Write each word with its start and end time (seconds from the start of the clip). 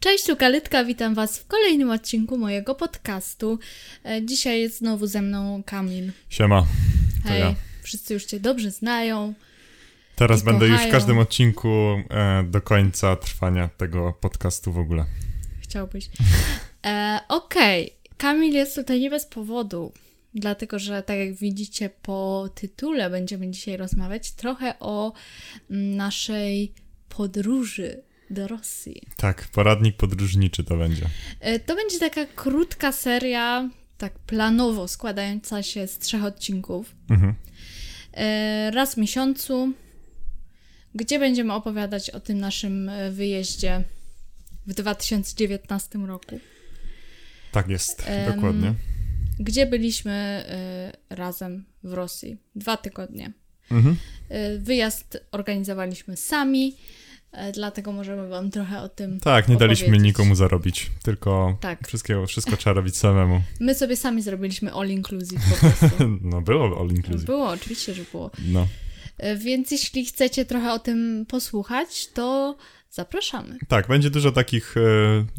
Cześć, 0.00 0.26
tu 0.26 0.36
Kalitka, 0.36 0.84
witam 0.84 1.14
Was 1.14 1.38
w 1.38 1.46
kolejnym 1.46 1.90
odcinku 1.90 2.38
mojego 2.38 2.74
podcastu. 2.74 3.58
E, 4.04 4.26
Dzisiaj 4.26 4.60
jest 4.60 4.78
znowu 4.78 5.06
ze 5.06 5.22
mną 5.22 5.62
Kamil. 5.66 6.12
Siema. 6.28 6.66
To 7.22 7.28
Hej, 7.28 7.40
ja. 7.40 7.54
wszyscy 7.82 8.14
już 8.14 8.24
Cię 8.24 8.40
dobrze 8.40 8.70
znają. 8.70 9.34
Teraz 10.16 10.42
będę 10.42 10.66
już 10.66 10.74
w 10.74 10.78
kochają. 10.78 10.92
każdym 10.92 11.18
odcinku 11.18 11.68
e, 12.10 12.44
do 12.50 12.60
końca 12.60 13.16
trwania 13.16 13.68
tego 13.76 14.12
podcastu 14.20 14.72
w 14.72 14.78
ogóle. 14.78 15.04
Chciałbyś. 15.62 16.10
E, 16.86 17.20
Okej, 17.28 17.90
Kamil 18.16 18.52
jest 18.54 18.74
tutaj 18.76 19.00
nie 19.00 19.10
bez 19.10 19.26
powodu, 19.26 19.92
dlatego 20.34 20.78
że 20.78 21.02
tak 21.02 21.18
jak 21.18 21.34
widzicie 21.34 21.90
po 22.02 22.48
tytule 22.54 23.10
będziemy 23.10 23.50
dzisiaj 23.50 23.76
rozmawiać 23.76 24.32
trochę 24.32 24.74
o 24.80 25.12
mm, 25.70 25.96
naszej 25.96 26.72
podróży 27.08 28.02
do 28.30 28.48
Rosji. 28.48 29.02
Tak, 29.16 29.48
poradnik 29.52 29.96
podróżniczy 29.96 30.64
to 30.64 30.76
będzie. 30.76 31.06
E, 31.40 31.58
To 31.58 31.74
będzie 31.74 31.98
taka 31.98 32.26
krótka 32.26 32.92
seria, 32.92 33.70
tak 33.98 34.18
planowo 34.18 34.88
składająca 34.88 35.62
się 35.62 35.86
z 35.86 35.98
trzech 35.98 36.24
odcinków. 36.24 36.94
Mhm. 37.10 37.34
E, 38.14 38.70
Raz 38.70 38.94
w 38.94 38.96
miesiącu, 38.96 39.72
gdzie 40.94 41.18
będziemy 41.18 41.52
opowiadać 41.52 42.10
o 42.10 42.20
tym 42.20 42.38
naszym 42.38 42.88
e, 42.88 43.10
wyjeździe 43.10 43.84
w 44.66 44.74
2019 44.74 45.98
roku. 45.98 46.40
Tak 47.52 47.68
jest, 47.68 48.06
dokładnie. 48.34 48.74
Gdzie 49.38 49.66
byliśmy 49.66 50.44
razem 51.10 51.64
w 51.82 51.92
Rosji? 51.92 52.36
Dwa 52.54 52.76
tygodnie. 52.76 53.32
Mhm. 53.70 53.96
Wyjazd 54.58 55.18
organizowaliśmy 55.32 56.16
sami, 56.16 56.76
dlatego 57.54 57.92
możemy 57.92 58.28
Wam 58.28 58.50
trochę 58.50 58.80
o 58.82 58.88
tym 58.88 59.20
Tak, 59.20 59.48
nie 59.48 59.56
daliśmy 59.56 59.98
nikomu 59.98 60.34
zarobić, 60.34 60.90
tylko 61.02 61.56
Tak. 61.60 61.88
wszystkiego, 61.88 62.26
wszystko 62.26 62.56
trzeba 62.56 62.74
robić 62.74 62.96
samemu. 62.96 63.42
My 63.60 63.74
sobie 63.74 63.96
sami 63.96 64.22
zrobiliśmy 64.22 64.72
all 64.72 64.88
inclusive 64.88 65.42
po 65.50 65.56
prostu. 65.66 66.08
No 66.22 66.40
było 66.40 66.80
all 66.80 66.88
inclusive. 66.88 67.24
Było, 67.24 67.48
oczywiście, 67.48 67.94
że 67.94 68.02
było. 68.12 68.30
No. 68.48 68.66
E, 69.18 69.36
Więc 69.36 69.70
jeśli 69.70 70.04
chcecie 70.04 70.44
trochę 70.44 70.72
o 70.72 70.78
tym 70.78 71.26
posłuchać, 71.28 72.06
to 72.08 72.56
zapraszamy. 72.90 73.58
Tak, 73.68 73.88
będzie 73.88 74.10
dużo 74.10 74.32
takich 74.32 74.76
e, 74.76 74.80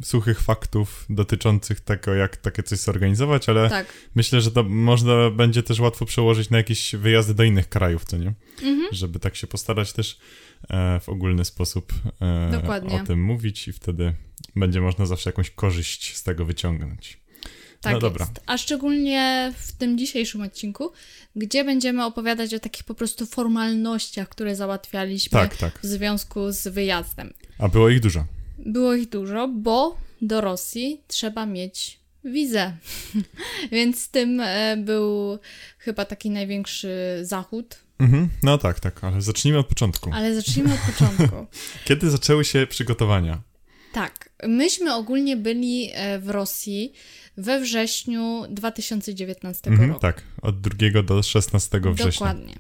suchych 0.04 0.42
faktów 0.42 1.06
dotyczących 1.10 1.80
tego, 1.80 2.14
jak 2.14 2.38
takie 2.38 2.64
coś 2.64 2.80
zorganizować, 2.80 3.50
ale 3.50 3.70
Tak. 3.70 3.94
myślę, 4.16 4.42
że 4.42 4.52
to 4.52 4.64
można 4.64 5.30
będzie 5.30 5.64
też 5.64 5.80
łatwo 5.80 6.06
przełożyć 6.06 6.50
na 6.50 6.58
jakieś 6.58 6.96
wyjazdy 6.96 7.34
do 7.34 7.44
innych 7.44 7.70
krajów, 7.70 8.06
co 8.06 8.18
nie? 8.18 8.34
Mhm. 8.64 8.88
żeby 8.92 9.20
tak 9.20 9.36
się 9.36 9.48
postarać 9.48 9.94
też 9.94 10.20
e, 10.70 11.00
w 11.00 11.10
ogólny 11.10 11.46
sposób 11.46 11.94
e, 12.22 13.02
o 13.02 13.06
tym 13.06 13.24
mówić 13.24 13.68
i 13.68 13.74
wtedy 13.74 14.16
będzie 14.56 14.82
można 14.82 15.06
zawsze 15.06 15.30
jakąś 15.30 15.50
korzyść 15.50 16.16
z 16.18 16.24
tego 16.24 16.46
wyciągnąć. 16.46 17.21
Tak 17.82 17.94
No 17.94 18.00
dobra. 18.00 18.26
jest. 18.26 18.40
A 18.46 18.58
szczególnie 18.58 19.54
w 19.58 19.72
tym 19.72 19.98
dzisiejszym 19.98 20.42
odcinku, 20.42 20.92
gdzie 21.36 21.64
będziemy 21.64 22.06
opowiadać 22.06 22.54
o 22.54 22.60
takich 22.60 22.84
po 22.84 22.96
prostu 22.96 23.26
formalnościach, 23.26 24.30
które 24.30 24.56
załatwialiśmy 24.56 25.40
Tak, 25.40 25.58
tak. 25.58 25.80
w 25.84 25.86
związku 25.86 26.52
z 26.52 26.68
wyjazdem. 26.68 27.34
A 27.60 27.68
było 27.68 27.90
ich 27.90 28.00
dużo. 28.00 28.26
Było 28.58 28.94
ich 28.94 29.10
dużo, 29.10 29.48
bo 29.48 29.98
do 30.22 30.42
Rosji 30.42 31.02
trzeba 31.08 31.46
mieć 31.46 32.00
wizę. 32.24 32.78
Więc 33.72 34.02
z 34.02 34.10
tym 34.10 34.40
e, 34.40 34.78
był 34.78 35.40
chyba 35.78 36.06
taki 36.06 36.30
największy 36.30 37.20
zachód. 37.22 37.76
Mhm. 38.00 38.30
No 38.44 38.58
tak, 38.58 38.80
tak, 38.80 39.04
ale 39.04 39.22
zacznijmy 39.22 39.60
od 39.60 39.68
początku. 39.68 40.12
Ale 40.14 40.36
zacznijmy 40.36 40.74
od 40.74 40.80
początku. 40.94 41.46
Kiedy 41.86 42.10
zaczęły 42.10 42.46
się 42.46 42.68
przygotowania? 42.70 43.42
Tak, 43.94 44.30
myśmy 44.48 44.96
ogólnie 44.96 45.38
byli 45.38 45.90
e, 45.94 46.20
w 46.20 46.30
Rosji 46.30 46.94
we 47.38 47.60
wrześniu 47.60 48.44
2019 48.50 49.70
Mhm, 49.70 49.90
roku. 49.90 50.02
tak, 50.02 50.22
od 50.42 50.62
2 50.62 51.04
do 51.04 51.24
16 51.24 51.80
września. 51.80 52.12
Dokładnie. 52.12 52.56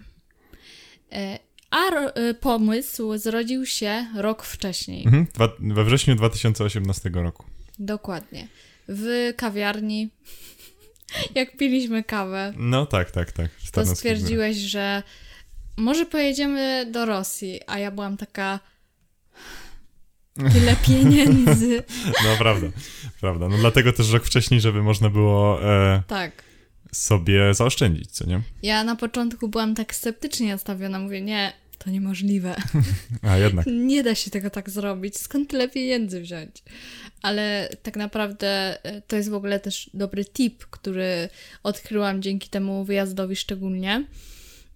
E, 1.12 1.40
A 1.72 1.90
e, 1.90 2.34
pomysł 2.34 3.18
zrodził 3.18 3.66
się 3.66 4.06
rok 4.16 4.44
wcześniej. 4.44 5.06
Mhm. 5.06 5.28
We 5.60 5.84
wrześniu 5.84 6.16
2018 6.16 7.10
roku. 7.10 7.46
Dokładnie. 7.80 8.48
W 8.88 9.34
kawiarni, 9.38 10.10
jak 11.36 11.58
piliśmy 11.58 12.04
kawę, 12.04 12.54
No 12.58 12.86
tak, 12.86 13.12
tak, 13.12 13.32
tak. 13.32 13.52
to 13.72 13.86
stwierdziłeś, 13.86 14.58
że 14.58 15.04
może 15.78 16.06
pojedziemy 16.06 16.86
do 16.92 17.06
Rosji, 17.06 17.60
a 17.68 17.80
ja 17.80 17.92
byłam 17.92 18.18
taka. 18.18 18.60
Tyle 20.36 20.76
pieniędzy. 20.88 21.84
No 22.26 22.38
prawda, 22.38 22.68
prawda. 23.22 23.48
No 23.50 23.58
dlatego 23.58 23.94
też 23.94 24.12
rok 24.12 24.26
wcześniej, 24.26 24.62
żeby 24.62 24.84
można 24.84 25.10
było 25.10 25.64
e, 25.64 26.04
Tak. 26.08 26.44
sobie 26.92 27.54
zaoszczędzić, 27.54 28.12
co 28.12 28.28
nie? 28.28 28.42
Ja 28.64 28.84
na 28.84 28.96
początku 28.96 29.48
byłam 29.48 29.76
tak 29.76 29.96
sceptycznie 29.96 30.52
nastawiona. 30.52 31.00
Mówię, 31.00 31.22
nie, 31.22 31.54
to 31.78 31.90
niemożliwe. 31.90 32.56
A 33.30 33.38
jednak. 33.38 33.66
Nie 33.92 34.04
da 34.04 34.16
się 34.16 34.32
tego 34.32 34.50
tak 34.50 34.70
zrobić. 34.70 35.18
Skąd 35.18 35.50
tyle 35.50 35.70
pieniędzy 35.70 36.22
wziąć? 36.22 36.64
Ale 37.22 37.70
tak 37.84 37.96
naprawdę 37.96 38.78
e, 38.86 39.02
to 39.02 39.16
jest 39.16 39.30
w 39.30 39.34
ogóle 39.34 39.60
też 39.60 39.90
dobry 39.94 40.26
tip, 40.26 40.66
który 40.66 41.30
odkryłam 41.64 42.22
dzięki 42.22 42.50
temu 42.50 42.86
wyjazdowi 42.86 43.36
szczególnie, 43.36 44.06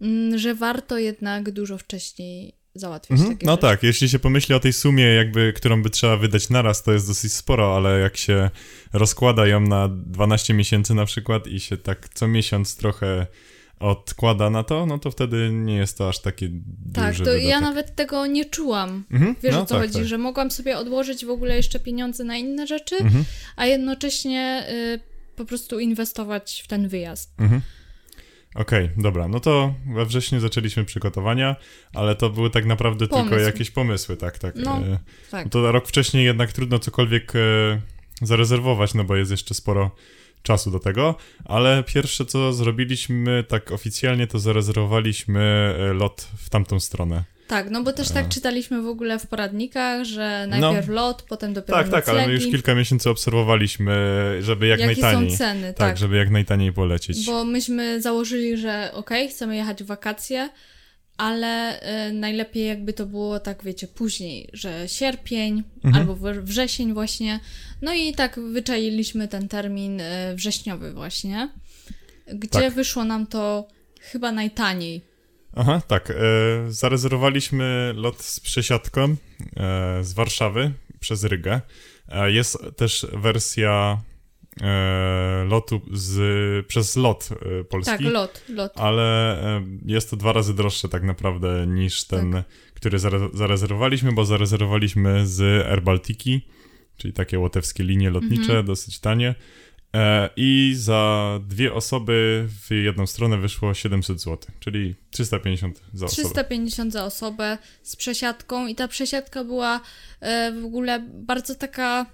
mm, 0.02 0.38
że 0.38 0.56
warto 0.56 0.98
jednak 0.98 1.52
dużo 1.52 1.78
wcześniej 1.78 2.56
załatwiać 2.76 3.20
Mhm. 3.20 3.38
takie 3.38 3.46
No 3.46 3.52
rzeczy. 3.52 3.62
tak, 3.62 3.84
jeśli 3.84 4.10
się 4.10 4.20
pomyśli 4.20 4.56
o 4.56 4.60
tej 4.60 4.74
sumie, 4.74 5.04
jakby, 5.04 5.54
którą 5.56 5.82
by 5.84 5.90
trzeba 5.90 6.18
wydać 6.18 6.50
naraz, 6.50 6.84
to 6.84 6.92
jest 6.94 7.08
dosyć 7.08 7.34
sporo, 7.34 7.76
ale 7.76 8.00
jak 8.00 8.18
się 8.18 8.50
rozkłada 8.94 9.48
ją 9.48 9.60
na 9.62 9.88
12 9.90 10.54
miesięcy 10.54 10.94
na 10.94 11.06
przykład 11.06 11.48
i 11.48 11.60
się 11.60 11.78
tak 11.78 12.10
co 12.14 12.28
miesiąc 12.28 12.76
trochę 12.78 13.28
odkłada 13.80 14.50
na 14.50 14.64
to, 14.64 14.86
no 14.86 15.00
to 15.00 15.12
wtedy 15.12 15.50
nie 15.52 15.76
jest 15.76 15.98
to 15.98 16.10
aż 16.10 16.20
takie 16.20 16.50
Tak, 16.94 17.08
duży 17.12 17.24
to 17.24 17.30
wydatek. 17.32 17.50
ja 17.50 17.62
nawet 17.62 17.96
tego 17.96 18.26
nie 18.26 18.46
czułam. 18.46 19.04
Mhm. 19.12 19.36
Wiesz 19.44 19.54
no, 19.54 19.62
o 19.62 19.66
co 19.66 19.76
tak, 19.76 19.82
chodzi, 19.84 19.94
tak. 20.00 20.06
że 20.06 20.18
mogłam 20.18 20.52
sobie 20.52 20.78
odłożyć 20.78 21.26
w 21.26 21.30
ogóle 21.30 21.56
jeszcze 21.56 21.80
pieniądze 21.80 22.24
na 22.24 22.38
inne 22.38 22.68
rzeczy, 22.68 22.96
Mhm. 22.98 23.26
a 23.56 23.66
jednocześnie 23.66 24.68
y, 24.96 25.00
po 25.36 25.46
prostu 25.46 25.80
inwestować 25.80 26.62
w 26.66 26.68
ten 26.68 26.88
wyjazd. 26.88 27.34
Mhm. 27.40 27.62
Okej, 28.56 28.90
dobra, 28.98 29.28
no 29.28 29.40
to 29.40 29.74
we 29.94 30.06
wrześniu 30.06 30.40
zaczęliśmy 30.40 30.86
przygotowania, 30.86 31.56
ale 31.94 32.16
to 32.16 32.30
były 32.30 32.50
tak 32.50 32.66
naprawdę 32.66 33.08
tylko 33.08 33.24
Pomysł. 33.24 33.46
jakieś 33.46 33.72
pomysły, 33.72 34.18
tak, 34.18 34.40
tak. 34.40 34.56
No, 34.56 34.78
E, 34.78 35.00
Tak. 35.32 35.46
No 35.46 35.50
to 35.50 35.72
rok 35.72 35.88
wcześniej 35.88 36.26
jednak 36.26 36.54
trudno 36.54 36.80
cokolwiek 36.80 37.34
e, 37.36 37.40
zarezerwować, 38.22 38.94
no 38.94 39.04
bo 39.04 39.16
jest 39.16 39.32
jeszcze 39.32 39.54
sporo 39.54 39.92
czasu 40.42 40.72
do 40.72 40.80
tego, 40.80 41.16
ale 41.46 41.84
pierwsze 41.84 42.26
co 42.26 42.54
zrobiliśmy 42.54 43.44
tak 43.48 43.72
oficjalnie 43.72 44.28
to 44.28 44.40
zarezerwowaliśmy 44.40 45.40
e, 45.80 45.94
lot 45.94 46.28
w 46.38 46.50
tamtą 46.50 46.80
stronę. 46.80 47.24
Tak, 47.48 47.70
no 47.70 47.84
bo 47.84 47.94
też 47.94 48.10
tak 48.10 48.30
czytaliśmy 48.30 48.82
w 48.82 48.88
ogóle 48.88 49.20
w 49.20 49.28
poradnikach, 49.28 50.04
że 50.04 50.48
najpierw 50.50 50.88
lot, 50.88 51.22
potem 51.22 51.54
dopiero 51.54 51.78
Tak, 51.80 51.90
tak, 51.92 52.10
ale 52.10 52.28
my 52.28 52.34
już 52.34 52.44
kilka 52.44 52.76
miesięcy 52.76 53.10
obserwowaliśmy, 53.10 53.96
żeby 54.42 54.68
jak 54.68 54.80
Jakie 54.80 55.02
najtaniej. 55.02 55.32
są 55.32 55.38
ceny, 55.38 55.68
tak, 55.68 55.78
tak. 55.78 55.98
żeby 55.98 56.18
jak 56.18 56.30
najtaniej 56.30 56.74
polecieć. 56.74 57.26
Bo 57.26 57.46
myśmy 57.46 58.02
założyli, 58.02 58.58
że 58.58 58.90
okej, 58.94 59.30
chcemy 59.30 59.56
jechać 59.56 59.84
w 59.84 59.86
wakacje, 59.86 60.50
ale 61.18 61.80
y, 62.10 62.14
najlepiej 62.14 62.66
jakby 62.68 62.94
to 62.94 63.06
było 63.06 63.40
tak, 63.40 63.64
wiecie, 63.64 63.88
później, 63.88 64.50
że 64.54 64.88
sierpień 64.88 65.64
Mhm. 65.84 65.96
albo 65.96 66.16
wr- 66.16 66.44
wrzesień 66.44 66.94
właśnie. 66.94 67.40
No 67.82 67.94
i 67.94 68.14
tak 68.14 68.40
wyczailiśmy 68.40 69.28
ten 69.28 69.48
termin 69.48 70.02
y, 70.02 70.04
wrześniowy 70.36 70.94
właśnie, 70.94 71.50
gdzie 72.34 72.48
Tak. 72.62 72.74
wyszło 72.74 73.04
nam 73.04 73.28
to 73.28 73.68
chyba 74.02 74.32
najtaniej. 74.32 75.02
Aha, 75.56 75.82
tak. 75.88 76.10
E, 76.12 76.14
zarezerwowaliśmy 76.68 77.94
lot 77.96 78.22
z 78.22 78.40
przesiadką 78.40 79.04
e, 79.04 79.16
z 80.04 80.14
Warszawy 80.14 80.72
przez 81.00 81.24
Rygę. 81.24 81.62
E, 82.10 82.32
jest 82.32 82.58
też 82.78 83.08
wersja 83.14 84.02
e, 84.62 85.46
lotu 85.50 85.82
z, 85.94 86.68
przez 86.68 86.96
lot 86.96 87.30
e, 87.32 87.64
polski. 87.64 87.92
Tak, 87.92 88.02
lot, 88.14 88.44
lot. 88.50 88.72
ale 88.76 89.38
e, 89.58 89.64
jest 89.86 90.10
to 90.10 90.16
dwa 90.18 90.34
razy 90.34 90.54
droższe 90.54 90.90
tak 90.90 91.04
naprawdę 91.04 91.68
niż 91.68 92.04
ten, 92.04 92.32
Tak. 92.32 92.46
który 92.74 93.00
zare 93.00 93.30
zarezerwowaliśmy, 93.34 94.12
bo 94.12 94.26
zarezerwowaliśmy 94.26 95.28
z 95.28 95.66
Air 95.68 95.82
Baltiki, 95.84 96.48
czyli 96.98 97.14
takie 97.14 97.40
łotewskie 97.40 97.84
linie 97.84 98.10
lotnicze, 98.10 98.44
Mhm. 98.44 98.66
dosyć 98.66 99.00
tanie. 99.00 99.36
E, 99.96 100.30
I 100.36 100.74
za 100.78 101.40
dwie 101.48 101.74
osoby 101.74 102.48
w 102.68 102.72
jedną 102.72 103.08
stronę 103.08 103.38
wyszło 103.38 103.74
700 103.74 104.22
zł, 104.22 104.52
czyli 104.60 104.96
350 105.12 105.82
za 105.94 106.06
osobę. 106.06 106.30
350 106.30 106.94
za 106.94 107.06
osobę 107.06 107.58
z 107.84 107.96
przesiadką 107.96 108.68
i 108.68 108.76
ta 108.76 108.88
przesiadka 108.88 109.44
była 109.44 109.82
e, 110.20 110.52
w 110.62 110.66
ogóle 110.66 111.00
bardzo 111.14 111.56
taka 111.56 112.06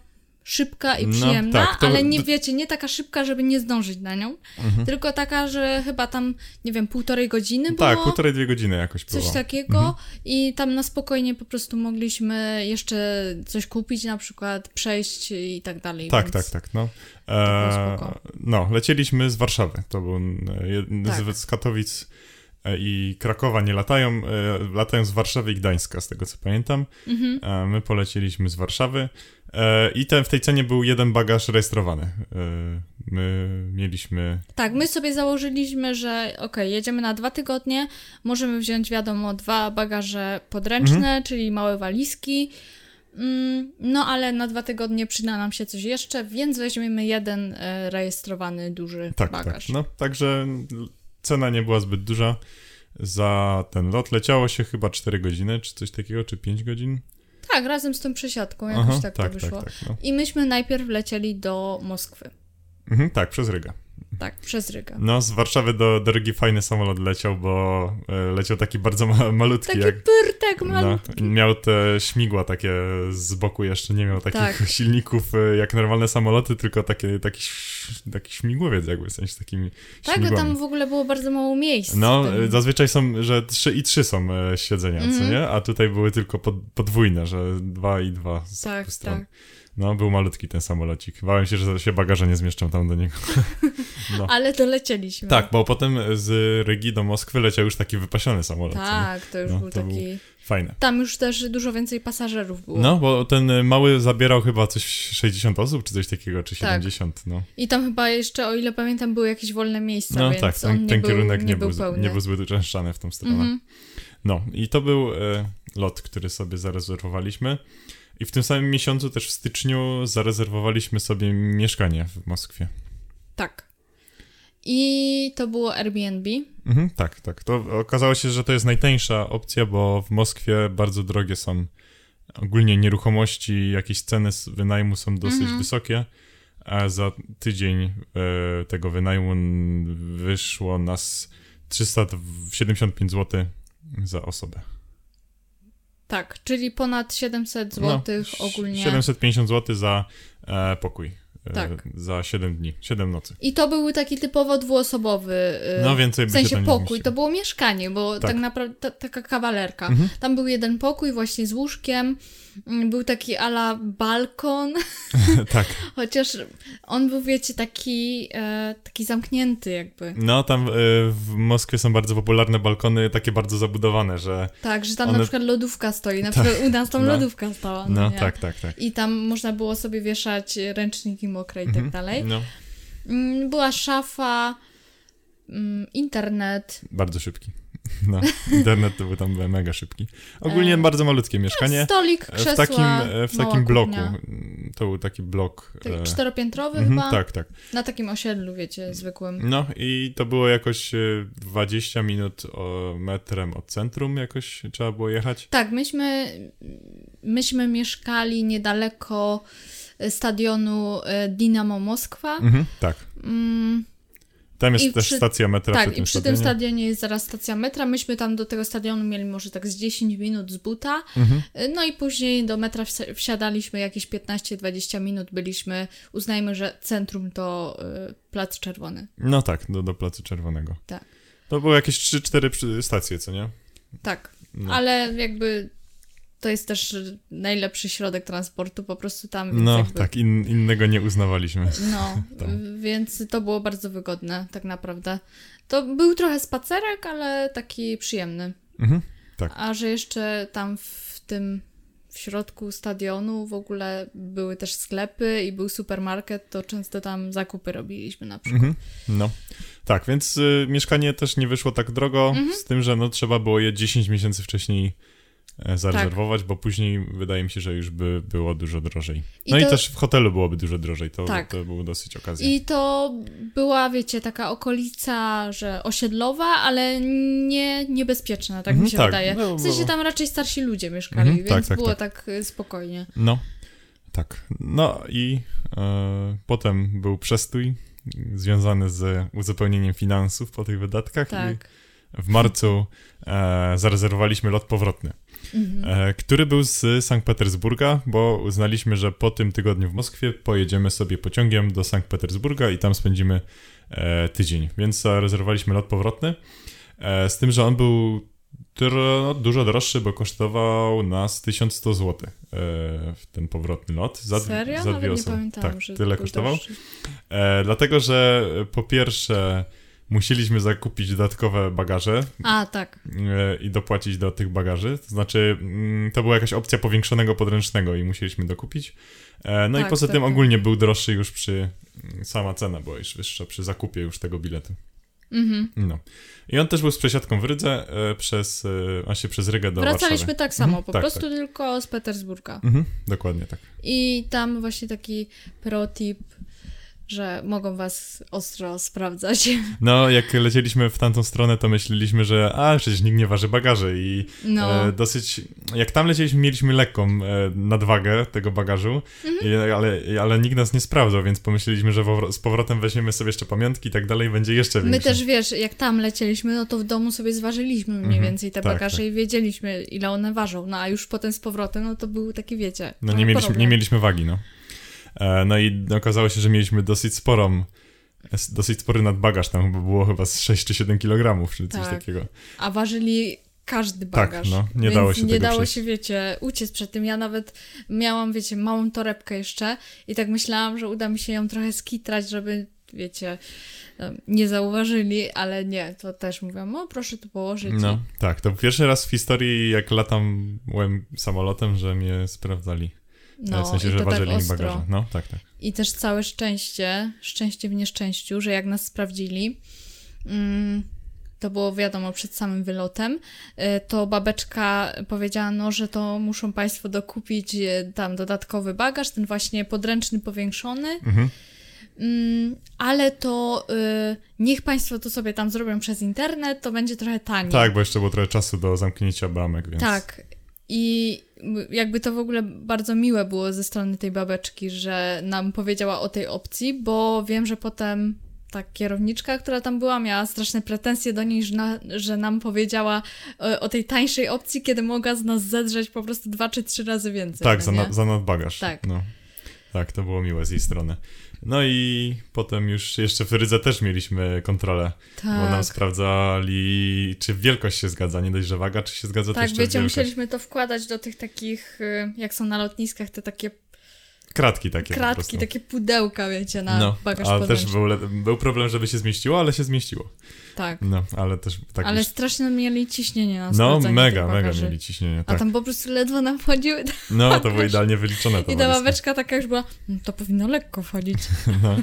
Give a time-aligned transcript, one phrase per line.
[0.43, 3.97] szybka i No, przyjemna, tak, to- ale nie wiecie, nie taka szybka, żeby nie zdążyć
[3.99, 4.85] na nią, Mhm.
[4.85, 6.35] tylko taka, że chyba tam,
[6.65, 7.77] nie wiem, półtorej godziny było.
[7.89, 9.21] Tak, półtorej, dwie godziny jakoś było.
[9.23, 9.95] Coś takiego Mhm.
[10.25, 15.81] i tam na spokojnie po prostu mogliśmy jeszcze coś kupić, na przykład przejść i tak
[15.81, 16.07] dalej.
[16.07, 16.89] Tak, tak, tak, no.
[17.27, 18.19] E, spoko.
[18.39, 19.83] no, lecieliśmy z Warszawy.
[19.89, 20.19] To był
[21.05, 21.35] Tak.
[21.35, 22.07] z, Katowic
[22.63, 24.23] e, i Krakowa nie latają, e,
[24.73, 26.85] latają z Warszawy i Gdańska, z tego co pamiętam.
[27.07, 27.39] Mhm.
[27.43, 29.09] E, my polecieliśmy z Warszawy
[29.95, 32.03] i ten, w tej cenie był jeden bagaż rejestrowany.
[32.03, 32.11] E,
[33.11, 34.39] my mieliśmy...
[34.55, 37.87] Tak, my sobie założyliśmy, że okej, jedziemy na dwa tygodnie,
[38.23, 41.23] możemy wziąć, wiadomo, dwa bagaże podręczne, Mhm.
[41.23, 42.51] czyli małe walizki.
[43.17, 47.89] Mm, No, ale na dwa tygodnie przyda nam się coś jeszcze, więc weźmiemy jeden e,
[47.89, 49.65] rejestrowany duży Tak, bagaż.
[49.67, 49.73] tak.
[49.73, 50.47] No, także
[51.21, 52.35] cena nie była zbyt duża.
[52.99, 56.99] Za ten lot leciało się chyba 4 godziny, czy coś takiego, czy 5 godzin.
[57.51, 59.61] Tak, razem z tą przesiadką jakoś tak, to wyszło.
[59.61, 59.95] tak, no.
[60.01, 62.29] I myśmy najpierw lecieli do Moskwy.
[62.91, 63.73] Mhm, tak, przez Rygę.
[64.19, 64.95] Tak, przez Rygę.
[64.99, 69.31] No, z Warszawy do, do Rygi fajny samolot leciał, bo e, leciał taki bardzo ma,
[69.31, 69.67] malutki.
[69.67, 71.23] Taki jak, pyrtek no, malutki.
[71.23, 72.71] miał te śmigła takie
[73.11, 74.63] z boku jeszcze, nie miał takich Tak.
[74.77, 77.41] silników e, jak normalne samoloty, tylko takie, taki,
[78.11, 79.71] taki śmigłowiec jakby, w sensie takimi
[80.03, 80.37] Tak, śmigłami.
[80.37, 81.95] tam w ogóle było bardzo mało miejsc.
[81.95, 85.31] No, zazwyczaj są, że trzy i trzy są e, siedzenia, co Mhm.
[85.31, 85.47] nie?
[85.47, 89.25] A tutaj były tylko pod, podwójne, że dwa i dwa z Tak, tak.
[89.77, 91.21] No, był malutki ten samolocik.
[91.23, 93.13] Bałem się, że się bagaże nie zmieszczą tam do niego.
[94.17, 94.27] no.
[94.29, 95.27] Ale dolecieliśmy.
[95.27, 96.29] Tak, bo potem z
[96.67, 98.73] Rygi do Moskwy leciał już taki wypasiony samolot.
[98.75, 100.17] Tak, to już No, był to był- taki...
[100.43, 100.75] Fajne.
[100.79, 102.79] Tam już też dużo więcej pasażerów było.
[102.79, 106.69] No, bo ten mały zabierał chyba coś 60 osób, czy coś takiego, czy Tak.
[106.69, 107.41] 70, no.
[107.57, 111.01] I tam chyba jeszcze, o ile pamiętam, były jakieś wolne miejsca, No tak, ten, ten
[111.01, 112.03] był, kierunek nie, nie, był był, pełny.
[112.03, 113.35] nie był zbyt uczęszczany w tą stronę.
[113.35, 113.59] Mhm.
[114.25, 117.57] No, i to był e, lot, który sobie zarezerwowaliśmy.
[118.19, 122.67] I w tym samym miesiącu, też w styczniu, zarezerwowaliśmy sobie mieszkanie w Moskwie.
[123.35, 123.70] Tak.
[124.65, 126.29] I to było Airbnb.
[126.65, 127.43] Mhm, tak, tak.
[127.43, 131.65] To okazało się, że to jest najtańsza opcja, bo w Moskwie bardzo drogie są
[132.35, 135.57] ogólnie nieruchomości, jakieś ceny wynajmu są dosyć Mhm.
[135.57, 136.05] wysokie,
[136.65, 137.91] a za tydzień e,
[138.65, 139.33] tego wynajmu
[140.15, 141.29] wyszło nas
[141.69, 143.45] 375 zł
[144.03, 144.61] za osobę.
[146.07, 148.01] Tak, czyli ponad 700 zł
[148.39, 148.83] No, ogólnie.
[148.83, 150.05] 750 zł za
[150.47, 151.11] e, pokój.
[151.45, 151.69] E, Tak.
[151.95, 153.35] Za 7 dni, 7 nocy.
[153.41, 155.33] I to był taki typowo dwuosobowy.
[155.79, 158.39] y, No więcej w sensie pokój, to było mieszkanie, bo tak, Tak.
[158.39, 159.87] naprawdę ta, taka kawalerka.
[159.87, 160.09] Mhm.
[160.19, 162.17] Tam był jeden pokój właśnie z łóżkiem,
[162.67, 164.73] mm, był taki ala balkon,
[165.53, 165.67] tak.
[165.95, 166.37] chociaż
[166.83, 170.13] on był, wiecie, taki, e, taki zamknięty jakby.
[170.17, 170.71] No, tam e,
[171.11, 175.23] w Moskwie są bardzo popularne balkony, takie bardzo zabudowane, że Tak, że tam One- na
[175.23, 176.43] przykład lodówka stoi, na Tak.
[176.43, 177.11] przykład u nas tam No.
[177.13, 177.85] lodówka stała.
[177.89, 178.79] No, No, tak, tak, tak.
[178.79, 181.91] I tam można było sobie wieszać ręczniki mokre i tak Mhm.
[181.91, 182.23] dalej.
[182.23, 182.41] No,
[183.05, 184.55] Mm, Była szafa,
[185.49, 186.81] mm, internet.
[186.91, 187.51] bardzo szybki.
[188.07, 190.07] No, internet to był tam mega szybki.
[190.41, 191.83] Ogólnie E, bardzo malutkie mieszkanie.
[191.85, 193.91] Stolik, E, krzesła, W takim, e, w takim bloku.
[193.91, 194.13] kuchnia.
[194.75, 195.73] To był taki blok.
[195.83, 197.11] Taki e, czteropiętrowy mhm, chyba?
[197.11, 197.47] Tak, tak.
[197.73, 199.49] Na takim osiedlu, wiecie, zwykłym.
[199.49, 200.97] No i to było jakoś e,
[201.41, 205.47] 20 minut o, metrem od centrum jakoś trzeba było jechać.
[205.49, 206.27] Tak, myśmy,
[207.23, 209.43] myśmy mieszkali niedaleko
[210.09, 212.37] stadionu e, Dinamo Moskwa.
[212.37, 212.95] Mhm, tak.
[213.23, 213.85] Mm,
[214.57, 216.37] Tam jest I też przy- stacja metra tak, przy i tym przy stadionie.
[216.37, 217.85] tym stadionie jest zaraz stacja metra.
[217.85, 221.03] Myśmy tam do tego stadionu mieli może tak z 10 minut z buta.
[221.17, 221.41] Mhm.
[221.53, 225.27] E, No i później do metra wsi- wsiadaliśmy jakieś 15-20 minut.
[225.31, 227.77] Byliśmy, uznajmy, że centrum to
[228.09, 229.07] e, Plac Czerwony.
[229.17, 230.75] No tak, do, do Placu Czerwonego.
[230.85, 231.05] Tak.
[231.49, 233.49] To były jakieś 3-4 przy- stacje, co nie?
[234.01, 234.73] Tak, No.
[234.73, 235.69] ale jakby
[236.41, 236.95] to jest też
[237.31, 239.63] najlepszy środek transportu, po prostu tam.
[239.63, 241.67] No jakby, tak, in, innego nie uznawaliśmy.
[241.91, 242.23] No,
[242.79, 245.19] więc to było bardzo wygodne, tak naprawdę.
[245.67, 248.53] To był trochę spacerek, ale taki przyjemny.
[248.79, 249.01] Mhm.
[249.37, 249.51] Tak.
[249.55, 251.61] A że jeszcze tam w tym
[252.09, 257.71] w środku stadionu w ogóle były też sklepy i był supermarket, to często tam zakupy
[257.71, 258.63] robiliśmy na przykład.
[258.63, 258.75] Mhm.
[259.07, 259.29] No.
[259.85, 262.53] Tak, więc y, mieszkanie też nie wyszło tak drogo, Mhm.
[262.53, 264.95] z tym, że no trzeba było je 10 miesięcy wcześniej
[265.65, 269.23] e, zarezerwować, bo później wydaje mi się, że już by było dużo drożej.
[269.45, 271.51] I No i to- też w hotelu byłoby dużo drożej, to, Tak.
[271.51, 272.47] to było dosyć okazja.
[272.47, 273.11] I to
[273.55, 277.01] była, wiecie, taka okolica, że osiedlowa, ale
[277.47, 279.05] nie niebezpieczna, tak Mhm, mi się tak.
[279.05, 279.35] wydaje.
[279.35, 281.97] No, w sensie tam raczej starsi ludzie mieszkali, Mhm, więc tak, tak, było tak.
[282.25, 283.05] tak, y, spokojnie.
[283.15, 283.39] No,
[284.11, 284.41] tak.
[284.59, 285.39] No i
[285.77, 287.73] e, potem był przestój
[288.35, 291.69] związany z uzupełnieniem finansów po tych wydatkach Tak.
[292.17, 292.85] i w marcu
[293.27, 295.13] e, zarezerwowaliśmy lot powrotny,
[295.53, 296.09] Mhm.
[296.09, 300.91] e, który był z Sankt Petersburga, bo uznaliśmy, że po tym tygodniu w Moskwie pojedziemy
[300.91, 303.41] sobie pociągiem do Sankt Petersburga i tam spędzimy
[303.89, 304.69] e, tydzień.
[304.77, 306.35] Więc zarezerwowaliśmy lot powrotny,
[306.99, 308.27] e, z tym, że on był
[308.75, 312.17] dro, dużo droższy, bo kosztował nas 1100 zł
[313.15, 314.21] w ten powrotny lot.
[314.21, 314.77] Za, Serio?
[314.77, 315.37] za dwie Nawet nie osoby.
[315.37, 316.57] pamiętałam, tak, że tyle kosztował.
[317.29, 319.65] E, dlatego, że po pierwsze
[320.11, 322.99] musieliśmy zakupić dodatkowe bagaże A, tak.
[323.29, 324.97] e, i dopłacić do tych bagaży.
[324.97, 328.95] To znaczy, mm, to była jakaś opcja powiększonego podręcznego i musieliśmy dokupić.
[329.43, 330.31] E, no i Tak, poza tak, tym tak.
[330.31, 331.69] ogólnie był droższy już przy...
[332.13, 334.73] mm, Sama cena była już wyższa przy zakupie już tego biletu.
[335.31, 335.67] Mhm.
[335.75, 335.99] No.
[336.49, 338.67] I on też był z przesiadką w Rydze e, przez...
[339.05, 340.35] Właśnie przez Rygę do Wracaliśmy Warszawy.
[340.35, 341.29] tak samo, Mhm, po tak, prostu tak.
[341.29, 342.61] tylko z Petersburga.
[342.63, 343.59] Mhm, dokładnie tak.
[343.83, 345.27] I tam właśnie taki
[345.61, 346.19] protip,
[347.11, 349.49] że mogą was ostro sprawdzać.
[349.81, 353.93] No, jak lecieliśmy w tamtą stronę, to myśleliśmy, że a, przecież nikt nie waży bagaży
[353.97, 355.41] i No, e, dosyć...
[355.75, 359.51] Jak tam lecieliśmy, mieliśmy lekką e, nadwagę tego bagażu, Mhm.
[359.69, 363.45] i, ale, ale nikt nas nie sprawdzał, więc pomyśleliśmy, że z powrotem weźmiemy sobie jeszcze
[363.45, 365.09] pamiątki i tak dalej, będzie jeszcze my większe.
[365.09, 368.61] też wiesz, jak tam lecieliśmy, no to w domu sobie zważyliśmy mniej Mhm, więcej te
[368.61, 369.05] tak, bagaże tak.
[369.05, 370.67] i wiedzieliśmy, ile one ważą.
[370.67, 372.93] No a już potem z powrotem, no to był taki, wiecie.
[373.01, 374.37] No nie mieliśmy, nie mieliśmy wagi, no.
[375.15, 377.63] E, no i okazało się, że mieliśmy dosyć sporą,
[378.51, 381.89] dosyć spory nadbagaż, tam było chyba z 6 czy 7 kg, czy coś Tak.
[381.99, 382.25] takiego.
[382.57, 384.49] A ważyli każdy Tak, bagaż.
[384.49, 385.73] no, nie dało się Nie dało przejść.
[385.73, 387.05] się, wiecie, uciec przed tym.
[387.05, 389.77] Ja nawet miałam, wiecie, małą torebkę jeszcze
[390.07, 393.37] i tak myślałam, że uda mi się ją trochę skitrać, żeby, wiecie,
[394.27, 397.73] nie zauważyli, ale nie, to też mówiłam, o proszę tu położyć.
[397.79, 400.59] No, tak, to pierwszy raz w historii, jak latam
[401.17, 402.91] samolotem, że mnie sprawdzali.
[403.41, 404.81] No, w sensie, i że tak ważyli bagaże.
[404.89, 405.39] No, tak, tak.
[405.59, 409.57] I też całe szczęście, szczęście w nieszczęściu, że jak nas sprawdzili,
[410.25, 410.83] mm,
[411.39, 413.19] to było wiadomo przed samym wylotem,
[413.59, 419.25] y, to babeczka powiedziała, no, że to muszą Państwo dokupić y, tam dodatkowy bagaż, ten
[419.25, 421.29] właśnie podręczny powiększony, Mhm.
[421.99, 423.65] mm, ale to
[424.11, 427.51] y, niech Państwo to sobie tam zrobią przez internet, to będzie trochę taniej.
[427.51, 429.83] Tak, bo jeszcze było trochę czasu do zamknięcia bramek, więc...
[429.83, 430.21] Tak.
[430.69, 431.21] I
[431.69, 436.09] jakby to w ogóle bardzo miłe było ze strony tej babeczki, że nam powiedziała o
[436.09, 438.15] tej opcji, bo wiem, że potem
[438.51, 443.01] ta kierowniczka, która tam była, miała straszne pretensje do niej, że, na, że nam powiedziała
[443.39, 446.83] o, o tej tańszej opcji, kiedy mogła z nas zedrzeć po prostu dwa czy trzy
[446.83, 447.45] razy więcej.
[447.45, 448.59] Tak, no za, na, za nadbagaż.
[448.59, 448.87] Tak.
[448.87, 449.01] No.
[449.73, 450.95] Tak, to było miłe z jej strony.
[451.43, 454.91] No i potem już jeszcze w Rydze też mieliśmy kontrolę,
[455.23, 459.33] bo nam Tak, sprawdzali, czy wielkość się zgadza, nie dość, że waga, czy się zgadza
[459.33, 459.95] tak też wiecie, wielkość.
[459.95, 463.51] musieliśmy to wkładać do tych takich, y, jak są na lotniskach, te takie
[464.33, 467.87] Kratki takie kratki, takie pudełka, wiecie, na no, bagaż ale też był,
[468.23, 470.09] był problem, żeby się zmieściło, ale się zmieściło.
[470.55, 470.81] Tak.
[470.81, 472.07] No, ale też tak Ale już...
[472.07, 475.39] strasznie mieli ciśnienie na No, mega, mega mieli ciśnienie, A tak.
[475.39, 476.83] tam po prostu ledwo nam wchodziły.
[477.11, 480.47] No, to było idealnie wyliczone to I ta babeczka taka już była, "Mm, to powinno
[480.47, 481.17] lekko wchodzić.
[481.63, 481.77] No,